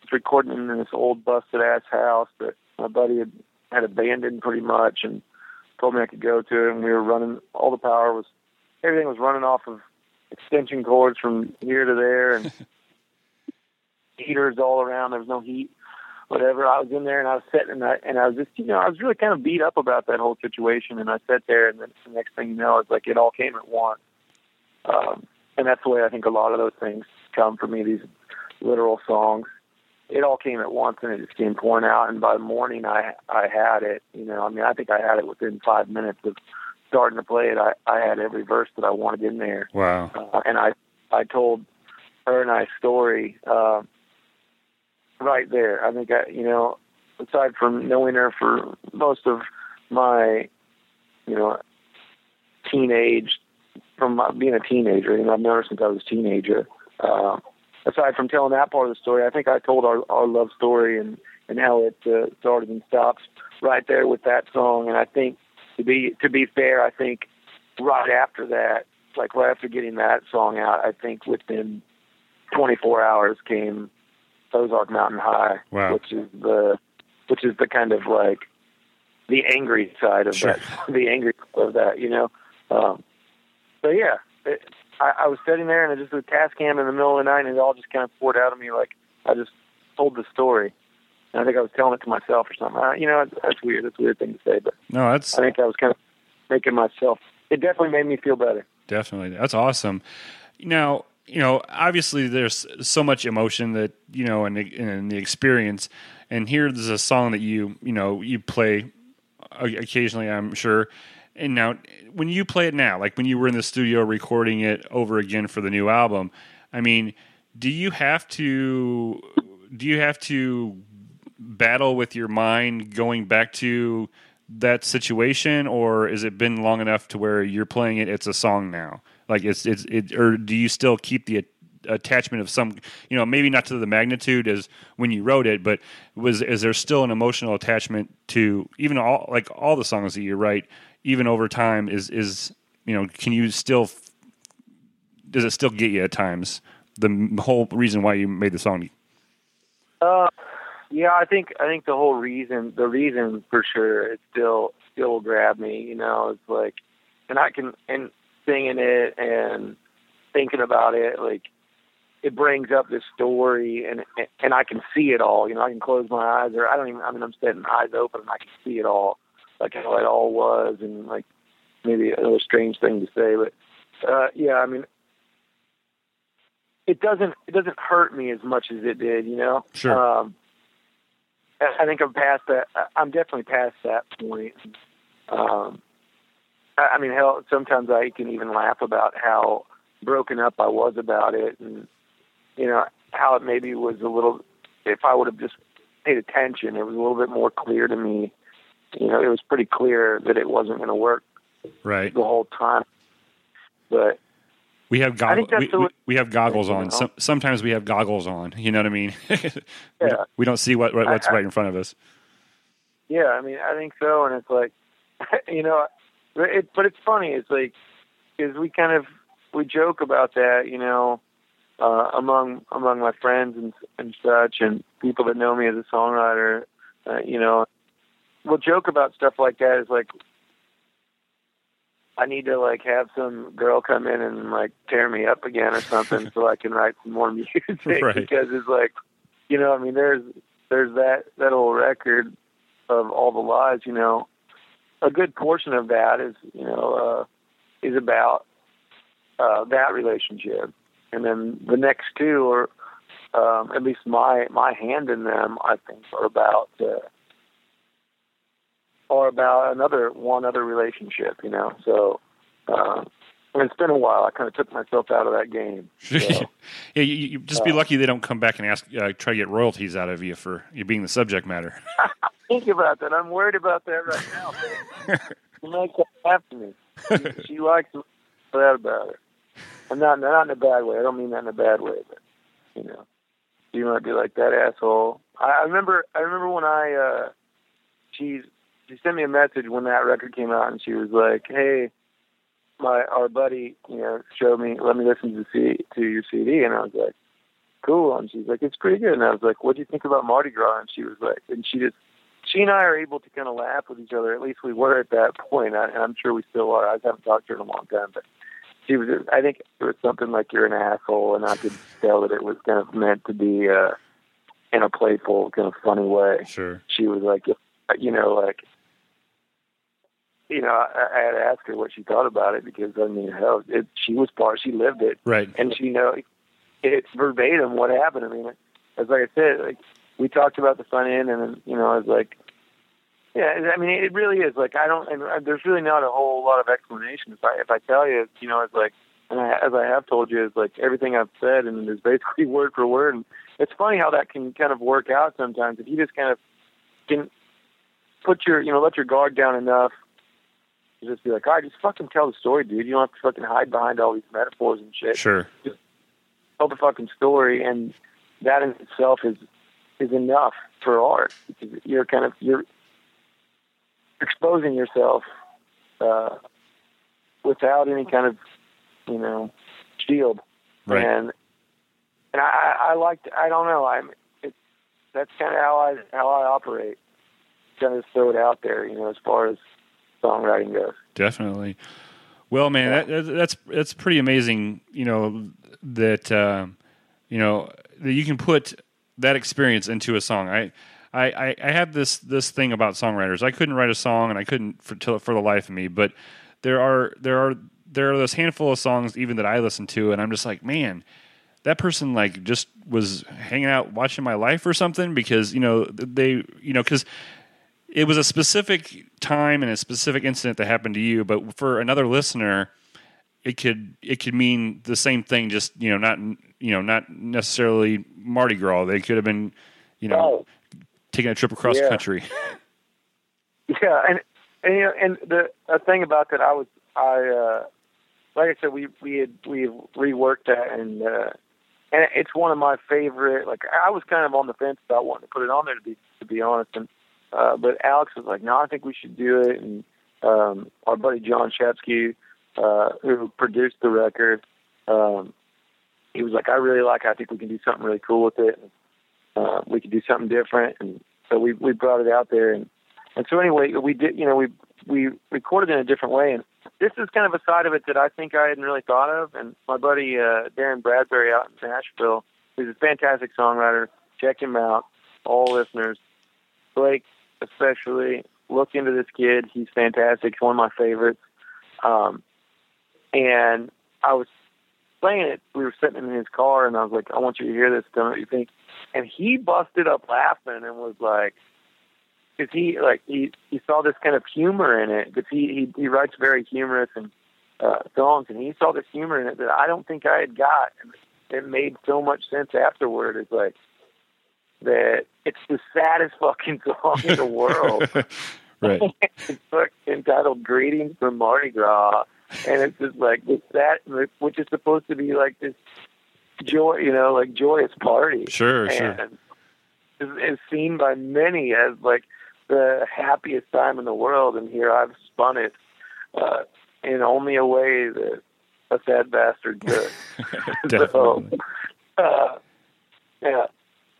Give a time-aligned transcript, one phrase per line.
[0.08, 3.32] was recording in this old busted ass house that my buddy had
[3.70, 5.20] had abandoned pretty much, and
[5.78, 6.72] told me I could go to it.
[6.72, 7.38] And we were running.
[7.52, 8.24] All the power was,
[8.82, 9.80] everything was running off of
[10.30, 12.52] extension cords from here to there, and
[14.16, 15.10] heaters all around.
[15.10, 15.70] There was no heat,
[16.28, 16.66] whatever.
[16.66, 18.64] I was in there, and I was sitting, and I and I was just, you
[18.64, 20.98] know, I was really kind of beat up about that whole situation.
[20.98, 23.30] And I sat there, and then the next thing you know, it's like it all
[23.30, 24.00] came at once.
[24.86, 25.26] Um,
[25.58, 27.82] and that's the way I think a lot of those things come for me.
[27.82, 28.00] These
[28.60, 29.46] literal songs,
[30.08, 32.08] it all came at once, and it just came pouring out.
[32.08, 34.02] And by the morning, I I had it.
[34.14, 36.36] You know, I mean, I think I had it within five minutes of
[36.88, 37.58] starting to play it.
[37.58, 40.10] I I had every verse that I wanted in there Wow.
[40.14, 40.72] uh, and I
[41.12, 41.64] I told
[42.26, 43.82] her and I story uh,
[45.20, 45.84] right there.
[45.84, 46.78] I think I, you know,
[47.18, 49.40] aside from knowing her for most of
[49.90, 50.48] my,
[51.26, 51.58] you know,
[52.70, 53.40] teenage,
[53.96, 56.68] from my, being a teenager, you know, I've known her since I was a teenager.
[57.00, 57.38] Uh,
[57.88, 60.50] aside from telling that part of the story, I think I told our our love
[60.56, 63.22] story and and how it uh, started and stops
[63.62, 64.88] right there with that song.
[64.88, 65.38] And I think
[65.76, 67.26] to be to be fair, I think
[67.80, 68.84] right after that,
[69.16, 71.82] like right after getting that song out, I think within
[72.54, 73.90] 24 hours came
[74.52, 75.94] Ozark Mountain High, Wow.
[75.94, 76.78] which is the
[77.28, 78.40] which is the kind of like
[79.28, 80.54] the angry side of Sure.
[80.54, 80.60] that,
[80.92, 82.30] the angry of that, you know.
[82.70, 83.02] Um,
[83.82, 84.62] so yeah, it,
[85.00, 87.30] I, I was sitting there and it just was Tascam in the middle of the
[87.30, 88.90] night, and it all just kind of poured out of me like
[89.26, 89.50] I just
[89.96, 90.72] told the story.
[91.32, 92.80] And I think I was telling it to myself or something.
[92.80, 93.84] Uh, you know, that's weird.
[93.84, 95.98] That's a weird thing to say, but No, that's I think I was kind of
[96.48, 97.18] making myself.
[97.50, 98.66] It definitely made me feel better.
[98.86, 99.36] Definitely.
[99.36, 100.02] That's awesome.
[100.60, 105.18] Now, you know, obviously there's so much emotion that, you know, in the, in the
[105.18, 105.90] experience.
[106.30, 108.90] And here's a song that you, you know, you play
[109.52, 110.88] occasionally, I'm sure.
[111.38, 111.78] And now,
[112.12, 115.18] when you play it now, like when you were in the studio recording it over
[115.18, 116.30] again for the new album,
[116.72, 117.14] I mean,
[117.58, 119.20] do you have to,
[119.74, 120.82] do you have to
[121.38, 124.08] battle with your mind going back to
[124.48, 128.34] that situation or is it been long enough to where you're playing it it's a
[128.34, 129.02] song now?
[129.28, 131.44] Like it's it's it or do you still keep the
[131.88, 132.76] attachment of some
[133.08, 135.78] you know maybe not to the magnitude as when you wrote it but
[136.14, 140.22] was is there still an emotional attachment to even all like all the songs that
[140.22, 140.66] you write
[141.04, 142.52] even over time is is
[142.84, 143.90] you know can you still
[145.30, 146.60] does it still get you at times
[146.98, 148.88] the whole reason why you made the song
[150.00, 150.28] Uh,
[150.90, 155.20] Yeah, I think I think the whole reason, the reason for sure, it still still
[155.20, 155.82] grabbed me.
[155.82, 156.76] You know, it's like,
[157.28, 158.10] and I can and
[158.46, 159.76] singing it and
[160.32, 161.42] thinking about it, like
[162.22, 164.04] it brings up this story and
[164.40, 165.48] and I can see it all.
[165.48, 167.00] You know, I can close my eyes or I don't even.
[167.00, 169.18] I mean, I'm sitting eyes open and I can see it all,
[169.60, 171.24] like how it all was, and like
[171.84, 173.52] maybe another strange thing to say, but
[174.08, 174.84] uh, yeah, I mean,
[176.86, 179.26] it doesn't it doesn't hurt me as much as it did.
[179.26, 180.20] You know, Sure.
[180.20, 180.34] Um,
[181.60, 182.68] I think I'm past that.
[182.94, 184.54] I'm definitely past that point.
[185.28, 185.82] Um,
[186.76, 189.66] I I mean, hell, sometimes I can even laugh about how
[190.02, 191.88] broken up I was about it, and
[192.58, 194.44] you know how it maybe was a little.
[194.84, 195.54] If I would have just
[196.04, 198.32] paid attention, it was a little bit more clear to me.
[198.98, 201.22] You know, it was pretty clear that it wasn't going to work
[201.84, 202.12] Right.
[202.14, 202.84] the whole time.
[203.90, 204.18] But
[204.88, 205.48] We have goggles.
[205.58, 206.90] We, we, we have goggles on.
[206.90, 208.54] Some, sometimes we have goggles on.
[208.56, 209.12] You know what I mean?
[209.28, 209.36] we,
[210.00, 210.08] Yeah.
[210.08, 211.94] don't, we don't see what, what what's I- right in front of us.
[213.08, 214.24] yeah, I mean, I think so.
[214.24, 214.72] And it's like,
[215.48, 215.86] you know,
[216.36, 217.28] it, but it's funny.
[217.28, 217.74] It's like,
[218.36, 219.04] because we kind of
[219.52, 221.20] we joke about that, you know,
[221.80, 225.84] uh, among among my friends and and such, and people that know me as a
[225.94, 226.64] songwriter.
[227.06, 227.64] Uh, you know,
[228.44, 229.78] we'll joke about stuff like that.
[229.80, 230.08] It's like.
[232.16, 235.72] I need to like have some girl come in and like tear me up again
[235.72, 238.12] or something so I can write some more music Right.
[238.14, 238.92] because it's like,
[239.48, 240.22] you know, I mean, there's
[240.68, 242.36] there's that that old record
[242.88, 244.26] of all the lies, you know,
[245.00, 247.26] a good portion of that is, you know,
[247.84, 248.46] uh, is about
[249.38, 250.72] uh, that relationship,
[251.12, 252.70] and then the next two are,
[253.34, 257.00] um, at least my my hand in them, I think, are about uh,
[259.10, 261.74] are about another one other relationship, you know.
[261.84, 262.20] So,
[262.68, 263.04] uh,
[263.54, 264.24] and it's been a while.
[264.24, 265.90] I kind of took myself out of that game.
[266.00, 266.16] So,
[266.94, 269.32] yeah, you, you just be uh, lucky they don't come back and ask, uh, try
[269.32, 271.80] to get royalties out of you for you being the subject matter.
[272.48, 273.12] think about that.
[273.12, 274.52] I'm worried about that right now.
[275.60, 276.74] she that happen to me.
[277.08, 278.04] She, she likes to
[278.52, 279.18] that about her.
[279.90, 280.98] And not not in a bad way.
[280.98, 282.18] I don't mean that in a bad way, but
[282.74, 283.06] you know,
[283.72, 285.20] you might be like that asshole.
[285.38, 286.04] I, I remember.
[286.14, 287.28] I remember when I uh,
[288.12, 288.40] she
[288.88, 291.90] she sent me a message when that record came out, and she was like, "Hey,
[292.80, 296.64] my our buddy, you know, showed me, let me listen to C, to your CD,"
[296.64, 297.14] and I was like,
[297.82, 300.04] "Cool." And she's like, "It's pretty good." And I was like, "What do you think
[300.04, 301.94] about Mardi Gras?" And she was like, and she just
[302.44, 304.34] she and I are able to kind of laugh with each other.
[304.34, 306.88] At least we were at that point, and I'm sure we still are.
[306.88, 308.24] I haven't talked to her in a long time, but
[308.88, 309.08] she was.
[309.32, 312.42] I think it was something like "you're an asshole," and I could tell that it
[312.42, 313.90] was kind of meant to be uh,
[314.72, 316.38] in a playful, kind of funny way.
[316.46, 316.82] Sure.
[316.88, 317.44] She was like,
[317.98, 318.64] you know, like.
[320.50, 323.06] You know, I, I had to ask her what she thought about it because I
[323.06, 324.58] mean, hell, it, she was part.
[324.62, 325.46] She lived it, Right.
[325.58, 326.14] and she know
[326.82, 328.24] it's verbatim what happened.
[328.24, 328.46] I mean,
[328.96, 329.76] as like I said, like
[330.16, 332.38] we talked about the front end, and then, you know, I was like,
[333.34, 336.08] yeah, I mean, it really is like I don't, and uh, there's really not a
[336.08, 337.32] whole lot of explanation.
[337.32, 338.92] If I if I tell you, you know, it's like,
[339.30, 342.46] and I, as I have told you, it's like everything I've said, and it's basically
[342.46, 343.14] word for word.
[343.14, 343.24] And
[343.58, 346.38] it's funny how that can kind of work out sometimes if you just kind of
[347.06, 347.30] can
[348.24, 349.92] put your, you know, let your guard down enough.
[351.00, 352.86] to Just be like, all right, just fucking tell the story, dude.
[352.86, 355.46] You don't have to fucking hide behind all these metaphors and shit Sure.
[355.64, 355.76] Just
[356.58, 357.92] tell the fucking story, and
[358.42, 359.36] that in itself is
[360.00, 361.34] is enough for art.
[361.46, 362.64] Because you're kind of you're
[364.20, 365.22] exposing yourself
[366.00, 366.36] uh,
[367.44, 368.36] without any kind of
[369.06, 369.50] you know
[370.06, 370.40] shield,
[370.86, 371.04] Right.
[371.04, 371.32] and
[372.32, 374.10] and I I I like to, I don't know I'm
[374.42, 374.54] it,
[375.14, 376.98] that's kind of how I how I operate.
[377.80, 379.56] Kind of throw it out there, you know, as far as
[380.22, 380.94] songwriting goes.
[381.14, 381.76] Definitely.
[382.50, 384.80] Well, man, that, that, that's that's pretty amazing.
[384.92, 385.50] You know
[385.82, 386.76] that um,
[387.28, 388.80] you know that you can put
[389.18, 390.48] that experience into a song.
[390.48, 390.72] I,
[391.12, 393.42] I, I I have this this thing about songwriters.
[393.42, 395.88] I couldn't write a song, and I couldn't for for the life of me.
[395.88, 396.12] But
[396.62, 397.54] there are there are
[397.90, 400.62] there are this handful of songs even that I listen to, and I'm just like,
[400.62, 401.04] man,
[401.62, 405.84] that person like just was hanging out watching my life or something because you know
[405.84, 407.04] they you know because
[407.88, 411.80] it was a specific time and a specific incident that happened to you, but for
[411.80, 412.70] another listener,
[413.44, 415.48] it could it could mean the same thing.
[415.48, 416.18] Just you know, not
[416.60, 418.84] you know, not necessarily Mardi Gras.
[418.84, 419.52] They could have been,
[420.00, 420.44] you know.
[421.18, 421.88] Taking a trip across Yeah.
[421.88, 422.22] country.
[423.82, 424.20] Yeah, and
[424.62, 427.64] and you know, and the a thing about that, I was I uh,
[428.34, 431.30] like I said, we we had we reworked that, and uh,
[431.92, 433.46] and it's one of my favorite.
[433.46, 435.74] Like I was kind of on the fence about wanting to put it on there
[435.74, 436.88] to be to be honest, and
[437.32, 439.84] uh, but Alex was like, no, I think we should do it, and
[440.22, 442.14] um, our buddy John Shapsky,
[442.56, 444.46] uh, who produced the record,
[444.88, 445.34] um,
[446.14, 447.02] he was like, I really like.
[447.04, 447.08] it.
[447.08, 448.58] I think we can do something really cool with it.
[449.38, 452.68] Uh, we could do something different, and so we we brought it out there, and
[453.16, 454.18] and so anyway, we did.
[454.18, 454.48] You know, we
[454.86, 456.44] we recorded in a different way, and
[456.80, 459.10] this is kind of a side of it that I think I hadn't really thought
[459.10, 459.34] of.
[459.34, 462.24] And my buddy uh, Darren Bradbury out in Nashville,
[462.56, 463.88] who's a fantastic songwriter.
[464.20, 464.84] Check him out,
[465.24, 465.98] all listeners.
[466.74, 467.04] Blake,
[467.42, 469.46] especially, look into this kid.
[469.52, 470.34] He's fantastic.
[470.34, 471.20] He's one of my favorites.
[471.84, 472.22] Um,
[473.12, 473.70] and
[474.02, 474.26] I was
[475.00, 475.40] playing it.
[475.54, 477.70] We were sitting in his car, and I was like, "I want you to hear
[477.70, 477.84] this.
[477.94, 478.48] Tell me what you think."
[478.94, 481.34] And he busted up laughing and was like,
[482.38, 485.12] "Cause he like he he saw this kind of humor in it.
[485.12, 487.10] Because he he he writes very humorous and
[487.60, 490.36] uh, songs, and he saw this humor in it that I don't think I had
[490.36, 490.72] got.
[490.82, 490.92] And
[491.30, 493.16] it made so much sense afterward.
[493.16, 493.54] It's like
[494.62, 495.06] that.
[495.24, 497.88] It's the saddest fucking song in the world.
[498.60, 498.82] right.
[499.28, 502.04] it's entitled "Greetings from Mardi Gras."
[502.46, 503.80] And it's just like this that
[504.18, 505.54] which is supposed to be like this
[506.44, 508.26] joy you know like joyous party.
[508.28, 509.08] Sure, and sure.
[510.00, 512.04] is, is seen by many as like
[512.48, 514.36] the happiest time in the world.
[514.36, 515.52] And here i've spun it
[516.14, 516.44] uh
[516.84, 518.20] in only a way that
[518.70, 519.90] a sad bastard could.
[520.70, 521.38] So Definitely.
[521.96, 522.36] uh
[523.22, 523.46] yeah.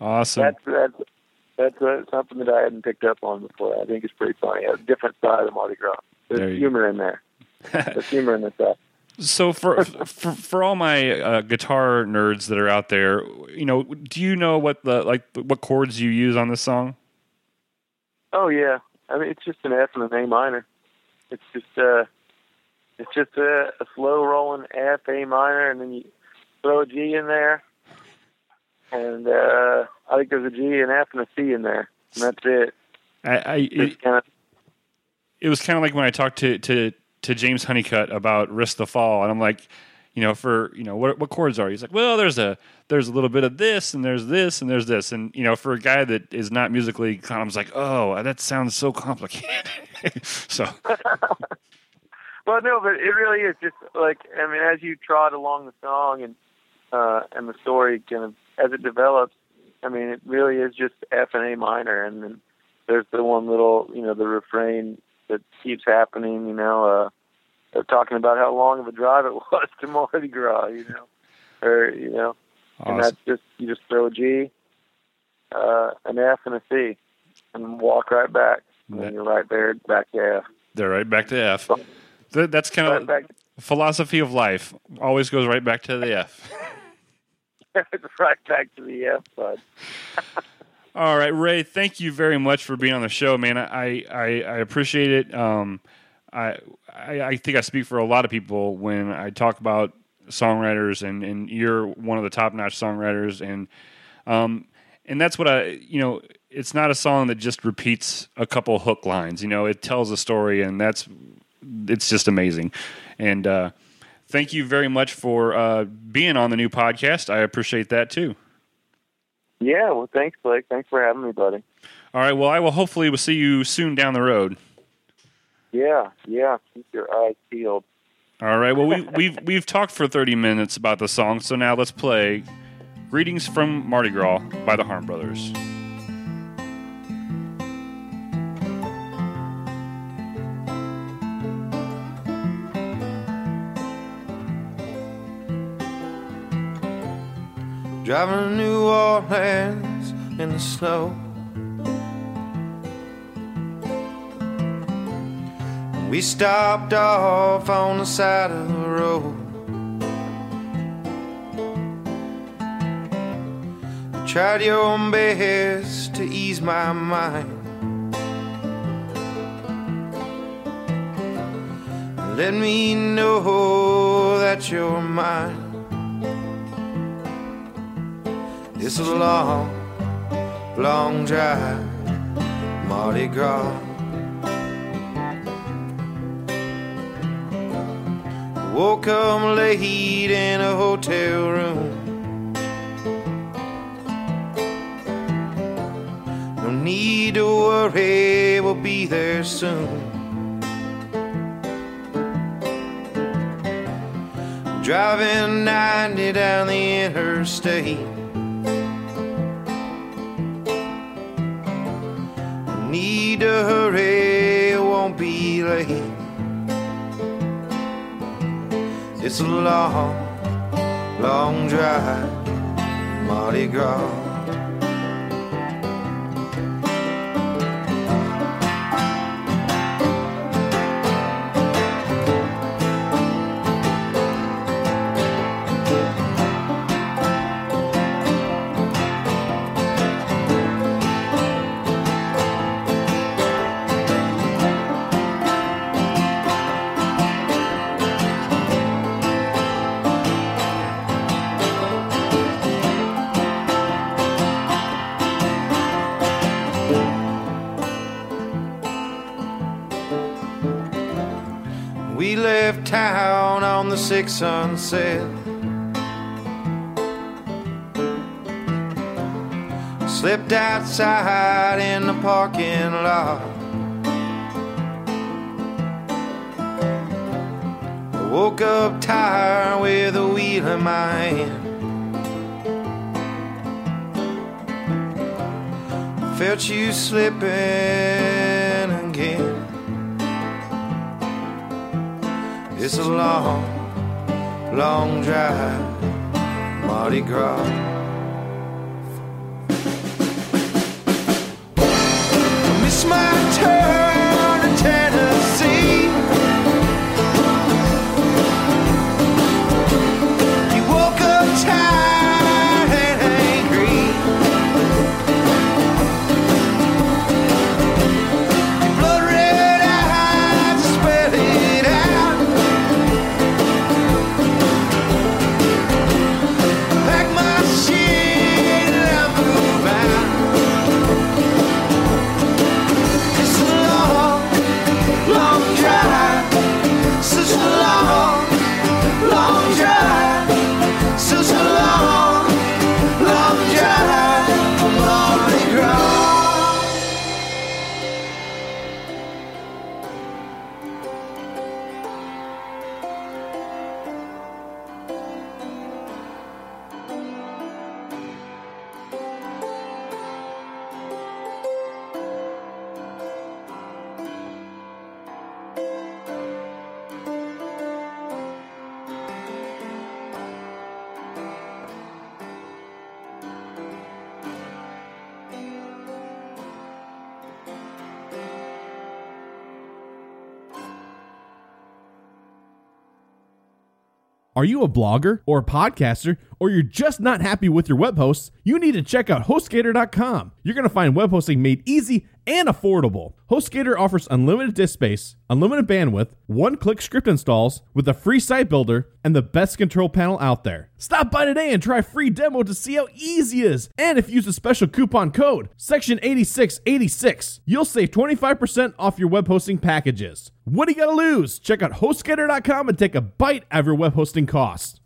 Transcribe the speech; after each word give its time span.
Awesome. 0.01 0.43
that's 0.43 0.59
that's 0.67 1.11
that's 1.57 1.83
uh, 1.83 2.03
something 2.11 2.39
that 2.39 2.49
i 2.51 2.63
hadn't 2.63 2.85
picked 2.85 3.05
up 3.05 3.19
on 3.23 3.47
before. 3.47 3.81
I 3.81 3.85
think 3.87 4.05
it's 4.05 4.13
pretty 4.13 4.35
funny. 4.41 4.65
A 4.65 4.77
different 4.77 5.17
side 5.21 5.49
of 5.49 5.55
mardi 5.55 5.75
gras. 5.77 5.97
There's 6.29 6.53
you- 6.53 6.59
humor 6.59 6.87
in 6.89 6.99
there 6.99 7.23
there's 7.73 8.09
humor 8.09 8.35
in 8.35 8.43
this 8.43 8.55
stuff 8.55 8.77
So 9.19 9.53
for 9.53 9.85
for 9.85 10.33
for 10.33 10.63
all 10.63 10.77
my 10.77 11.21
uh, 11.21 11.41
guitar 11.41 12.05
nerds 12.05 12.47
that 12.47 12.59
are 12.59 12.69
out 12.69 12.89
there, 12.89 13.25
you 13.51 13.65
know, 13.65 13.83
do 13.83 14.21
you 14.21 14.37
know 14.37 14.59
what 14.59 14.85
the 14.85 15.03
like 15.03 15.25
what 15.35 15.61
chords 15.61 16.01
you 16.01 16.11
use 16.11 16.37
on 16.37 16.49
this 16.49 16.61
song? 16.61 16.95
Oh 18.33 18.49
yeah, 18.49 18.79
I 19.09 19.19
mean 19.19 19.29
it's 19.29 19.45
just 19.45 19.59
an 19.65 19.73
F 19.73 19.91
and 19.95 20.05
an 20.05 20.25
A 20.25 20.27
minor. 20.27 20.67
It's 21.31 21.43
just 21.53 21.67
uh, 21.77 22.05
it's 22.99 23.13
just 23.15 23.37
a, 23.37 23.73
a 23.81 23.87
slow 23.97 24.25
rolling 24.25 24.67
F 24.73 25.01
A 25.09 25.25
minor, 25.25 25.69
and 25.69 25.81
then 25.81 25.93
you 25.93 26.05
throw 26.63 26.83
a 26.83 26.87
G 26.87 27.15
in 27.15 27.27
there, 27.27 27.63
and 28.93 29.27
uh, 29.27 29.87
I 30.11 30.17
think 30.17 30.31
there's 30.31 30.47
a 30.47 30.55
G, 30.55 30.81
an 30.81 30.91
F, 30.91 31.09
and 31.13 31.23
a 31.23 31.27
C 31.37 31.53
in 31.53 31.63
there, 31.63 31.91
and 32.15 32.23
that's 32.23 32.45
it. 32.45 32.75
I, 33.25 33.37
I 33.39 33.57
it, 33.57 34.01
kind 34.01 34.17
of 34.17 34.25
it 35.41 35.49
was 35.49 35.61
kind 35.61 35.77
of 35.77 35.83
like 35.83 35.95
when 35.95 36.05
I 36.05 36.11
talked 36.11 36.39
to 36.39 36.59
to 36.61 36.93
to 37.23 37.35
James 37.35 37.65
Honeycutt 37.65 38.11
about 38.11 38.51
Risk 38.51 38.77
the 38.77 38.87
Fall, 38.87 39.23
and 39.23 39.31
I'm 39.31 39.41
like, 39.41 39.67
you 40.15 40.23
know, 40.23 40.35
for 40.35 40.75
you 40.75 40.85
know, 40.85 40.97
what 40.97 41.19
what 41.19 41.31
chords 41.31 41.59
are? 41.59 41.71
He's 41.71 41.83
like, 41.83 41.93
well, 41.93 42.17
there's 42.17 42.39
a 42.39 42.59
there's 42.89 43.09
a 43.09 43.13
little 43.13 43.29
bit 43.29 43.45
of 43.45 43.57
this, 43.57 43.95
and 43.95 44.05
there's 44.05 44.27
this, 44.27 44.61
and 44.61 44.71
there's 44.71 44.87
this, 44.87 45.13
and 45.13 45.31
you 45.35 45.45
know, 45.45 45.55
for 45.57 45.73
a 45.73 45.79
guy 45.79 46.05
that 46.05 46.33
is 46.35 46.51
not 46.51 46.73
musically, 46.73 47.21
was 47.31 47.57
like, 47.57 47.71
oh, 47.75 48.21
that 48.23 48.41
sounds 48.41 48.75
so 48.75 48.93
complicated. 48.93 49.71
so 50.25 50.65
well, 52.47 52.61
no, 52.63 52.81
but 52.81 52.95
it 52.95 53.15
really 53.15 53.43
is 53.43 53.57
just 53.61 53.77
like 53.95 54.19
I 54.37 54.51
mean, 54.51 54.61
as 54.61 54.83
you 54.83 54.97
trot 54.97 55.35
along 55.35 55.67
the 55.67 55.75
song 55.83 56.23
and 56.23 56.35
uh, 56.93 57.21
and 57.33 57.49
the 57.49 57.55
story 57.63 58.03
kind 58.09 58.25
of 58.25 58.35
as 58.59 58.73
it 58.73 58.83
develops, 58.83 59.35
I 59.83 59.89
mean, 59.89 60.09
it 60.09 60.21
really 60.27 60.57
is 60.57 60.75
just 60.75 60.95
F 61.13 61.29
and 61.35 61.53
A 61.53 61.57
minor, 61.57 62.03
and 62.05 62.23
then 62.23 62.41
there's 62.89 63.07
the 63.13 63.23
one 63.23 63.47
little, 63.47 63.89
you 63.95 64.03
know, 64.03 64.15
the 64.15 64.27
refrain 64.27 65.01
that 65.29 65.41
keeps 65.63 65.85
happening. 65.87 66.49
You 66.49 66.55
know, 66.55 66.85
uh, 66.85 67.09
they're 67.73 67.85
talking 67.85 68.17
about 68.17 68.39
how 68.39 68.55
long 68.55 68.81
of 68.81 68.89
a 68.89 68.93
drive 68.93 69.27
it 69.27 69.35
was 69.53 69.69
to 69.81 69.87
Mardi 69.87 70.29
Gras. 70.29 70.67
You 70.67 70.85
know, 70.89 71.07
or 71.63 71.91
you 71.91 72.11
know, 72.11 72.37
and 72.85 73.03
that's 73.03 73.17
just 73.27 73.43
you 73.59 73.67
just 73.67 73.81
throw 73.89 74.07
a 74.07 74.11
G, 74.11 74.51
uh, 75.53 75.91
an 76.05 76.19
F, 76.19 76.41
and 76.45 76.55
a 76.55 76.63
C, 76.71 76.97
and 77.55 77.81
walk 77.81 78.11
right 78.11 78.33
back. 78.33 78.63
And 78.91 79.13
you're 79.13 79.25
right 79.25 79.47
there 79.51 79.75
back 79.75 80.11
to 80.13 80.37
F. 80.39 80.45
they're 80.75 80.89
right 80.89 81.09
back 81.09 81.29
to 81.29 81.37
F. 81.37 81.69
That, 82.31 82.51
that's 82.51 82.71
kind 82.71 82.89
Right 82.89 83.01
of 83.03 83.07
back 83.07 83.25
philosophy 83.59 84.19
of 84.19 84.33
life. 84.33 84.75
Always 85.01 85.31
goes 85.31 85.47
right 85.47 85.63
back 85.63 85.83
to 85.85 85.99
the 85.99 86.19
F. 86.19 86.51
right 88.19 88.39
back 88.49 88.75
to 88.77 88.83
the 88.83 89.07
F 89.07 89.25
bud. 89.37 89.61
All 90.95 91.17
right, 91.17 91.29
Ray. 91.35 91.63
Thank 91.63 92.01
you 92.01 92.13
very 92.13 92.39
much 92.39 92.65
for 92.65 92.77
being 92.77 92.95
on 92.95 93.03
the 93.03 93.09
show, 93.09 93.39
man. 93.39 93.57
I 93.59 94.05
I, 94.11 94.25
I 94.43 94.57
appreciate 94.59 95.11
it. 95.11 95.35
Um, 95.35 95.81
I, 96.33 96.59
I 96.93 97.21
I 97.21 97.37
think 97.37 97.57
I 97.57 97.61
speak 97.61 97.87
for 97.87 97.99
a 97.99 98.05
lot 98.05 98.25
of 98.25 98.31
people 98.31 98.77
when 98.77 99.11
I 99.13 99.31
talk 99.31 99.61
about 99.61 99.93
songwriters, 100.29 101.07
and 101.07 101.23
and 101.23 101.49
you're 101.51 101.87
one 101.87 102.19
of 102.19 102.25
the 102.25 102.31
top 102.31 102.53
notch 102.55 102.79
songwriters, 102.79 103.41
and 103.41 103.69
um, 104.27 104.67
and 105.07 105.21
that's 105.21 105.39
what 105.39 105.49
I 105.49 105.79
you 105.89 106.01
know. 106.01 106.21
It's 106.51 106.73
not 106.73 106.91
a 106.91 106.95
song 106.95 107.27
that 107.27 107.35
just 107.35 107.63
repeats 107.63 108.29
a 108.37 108.47
couple 108.47 108.79
hook 108.79 109.05
lines. 109.05 109.43
You 109.43 109.49
know, 109.49 109.67
it 109.67 109.83
tells 109.83 110.11
a 110.11 110.17
story, 110.17 110.63
and 110.63 110.81
that's 110.81 111.07
it's 111.87 112.09
just 112.09 112.27
amazing. 112.27 112.73
And 113.19 113.47
uh, 113.47 113.71
thank 114.29 114.55
you 114.55 114.65
very 114.65 114.89
much 114.89 115.13
for 115.13 115.55
uh, 115.55 115.85
being 115.85 116.39
on 116.39 116.49
the 116.51 116.57
new 116.57 116.71
podcast. 116.71 117.29
I 117.29 117.41
appreciate 117.41 117.91
that 117.91 118.09
too. 118.11 118.35
Yeah, 119.61 119.91
well, 119.91 120.09
thanks, 120.13 120.39
Blake. 120.43 120.67
Thanks 120.69 120.89
for 120.89 121.03
having 121.03 121.23
me, 121.23 121.33
buddy. 121.33 121.63
All 122.15 122.21
right. 122.21 122.33
Well, 122.33 122.49
I 122.49 122.61
will 122.61 122.71
hopefully 122.71 123.11
will 123.11 123.19
see 123.19 123.35
you 123.35 123.65
soon 123.65 123.95
down 123.95 124.15
the 124.15 124.23
road. 124.23 124.57
Yeah, 125.73 126.11
yeah. 126.27 126.59
Keep 126.75 126.87
your 126.93 127.13
eyes 127.15 127.35
peeled. 127.51 127.85
All 128.41 128.59
right. 128.59 128.73
Well, 128.73 128.87
we, 128.87 129.03
we've 129.15 129.39
we've 129.45 129.67
talked 129.67 129.93
for 129.93 130.07
thirty 130.07 130.35
minutes 130.35 130.77
about 130.77 130.99
the 130.99 131.09
song, 131.09 131.41
so 131.41 131.57
now 131.57 131.75
let's 131.75 131.91
play 131.91 132.45
"Greetings 133.11 133.47
from 133.49 133.89
Mardi 133.89 134.11
Gras" 134.11 134.39
by 134.65 134.77
the 134.77 134.85
Harmed 134.85 135.07
Brothers. 135.07 135.53
Driving 148.09 148.57
New 148.57 148.85
Orleans 148.85 150.13
in 150.41 150.49
the 150.49 150.59
snow. 150.59 151.15
We 156.09 156.23
stopped 156.23 156.95
off 156.95 157.69
on 157.69 157.99
the 157.99 158.07
side 158.07 158.51
of 158.51 158.67
the 158.67 158.89
road. 158.89 159.37
Tried 164.27 164.63
your 164.63 165.11
best 165.11 166.15
to 166.15 166.25
ease 166.25 166.63
my 166.63 166.95
mind. 166.95 167.53
Let 172.39 172.55
me 172.55 172.95
know 172.95 174.39
that 174.39 174.71
you're 174.71 175.03
mine. 175.03 175.68
It's 178.89 178.99
a 179.01 179.03
long, 179.03 179.69
long 180.79 181.27
drive, 181.27 181.85
Mardi 182.89 183.27
Gras. 183.27 183.79
Woke 188.73 189.09
up 189.09 189.57
late 189.59 190.31
in 190.31 190.63
a 190.63 190.75
hotel 190.75 191.51
room. 191.51 192.55
No 196.57 196.71
need 196.71 197.35
to 197.35 197.45
worry, 197.45 198.59
we'll 198.63 198.75
be 198.75 199.05
there 199.05 199.45
soon. 199.45 200.01
Driving 204.83 205.65
90 205.65 206.33
down 206.33 206.69
the 206.69 207.03
interstate. 207.03 208.18
Need 213.39 213.45
to 213.45 213.53
hurry, 213.53 214.77
won't 214.81 215.17
be 215.17 215.63
late. 215.63 216.03
It's 219.23 219.39
a 219.39 219.47
long, 219.47 220.11
long 221.21 221.69
drive, 221.69 222.29
Mardi 223.29 223.69
Gras. 223.69 224.28
On 264.19 264.29
sunset. 264.29 265.23
Slept 270.09 270.51
outside 270.51 271.79
in 271.79 272.09
the 272.09 272.15
parking 272.15 272.91
lot. 272.91 273.41
Woke 278.33 278.61
up 278.61 279.01
tired 279.01 279.83
with 279.83 280.17
a 280.17 280.27
wheel 280.27 280.67
in 280.67 280.83
my 280.83 281.13
hand. 281.13 281.65
Felt 286.37 286.69
you 286.69 286.93
slipping 286.93 287.49
again. 289.11 289.69
It's 292.79 292.99
a 292.99 293.05
long, 293.05 293.88
long 294.73 295.23
drive, 295.23 296.03
Mardi 296.87 297.21
Gras. 297.21 297.69
Miss 302.83 303.05
my 303.05 303.51
turn 303.57 303.78
Are 384.59 384.65
you 384.65 384.83
a 384.83 384.89
blogger 384.89 385.39
or 385.47 385.61
a 385.61 385.63
podcaster, 385.63 386.37
or 386.59 386.69
you're 386.69 386.83
just 386.83 387.21
not 387.21 387.41
happy 387.41 387.69
with 387.69 387.89
your 387.89 387.97
web 387.97 388.19
hosts? 388.19 388.51
You 388.65 388.81
need 388.81 388.95
to 388.95 389.03
check 389.03 389.31
out 389.31 389.45
HostGator.com. 389.45 390.51
You're 390.65 390.75
going 390.75 390.83
to 390.83 390.93
find 390.93 391.15
web 391.15 391.31
hosting 391.31 391.63
made 391.63 391.89
easy 391.89 392.27
and 392.49 392.67
affordable. 392.67 393.35
HostGator 393.51 393.97
offers 393.99 394.27
unlimited 394.31 394.75
disk 394.75 394.95
space, 394.95 395.37
unlimited 395.51 395.87
bandwidth, 395.87 396.31
one-click 396.47 397.01
script 397.03 397.29
installs 397.29 397.83
with 397.93 398.09
a 398.09 398.15
free 398.15 398.41
site 398.41 398.69
builder, 398.69 399.09
and 399.23 399.37
the 399.37 399.43
best 399.43 399.77
control 399.77 400.09
panel 400.09 400.39
out 400.41 400.65
there. 400.65 400.91
Stop 400.97 401.31
by 401.31 401.45
today 401.45 401.73
and 401.73 401.83
try 401.83 401.99
a 401.99 402.03
free 402.03 402.31
demo 402.31 402.63
to 402.63 402.73
see 402.73 402.95
how 402.95 403.07
easy 403.15 403.61
it 403.61 403.71
is. 403.71 403.91
And 403.99 404.19
if 404.19 404.29
you 404.29 404.37
use 404.37 404.47
a 404.47 404.53
special 404.53 404.89
coupon 404.89 405.31
code, 405.31 405.69
section 405.77 406.19
8686, 406.23 407.61
you'll 407.67 407.85
save 407.85 408.11
25% 408.11 408.95
off 408.99 409.19
your 409.19 409.29
web 409.29 409.47
hosting 409.47 409.79
packages. 409.79 410.51
What 410.65 410.87
do 410.87 410.93
you 410.93 410.99
got 410.99 411.11
to 411.11 411.17
lose? 411.17 411.59
Check 411.59 411.83
out 411.83 411.93
HostGator.com 411.93 412.89
and 412.89 412.99
take 412.99 413.15
a 413.15 413.21
bite 413.21 413.65
out 413.71 413.81
of 413.81 413.87
your 413.87 413.95
web 413.95 414.15
hosting 414.15 414.47
costs. 414.47 414.95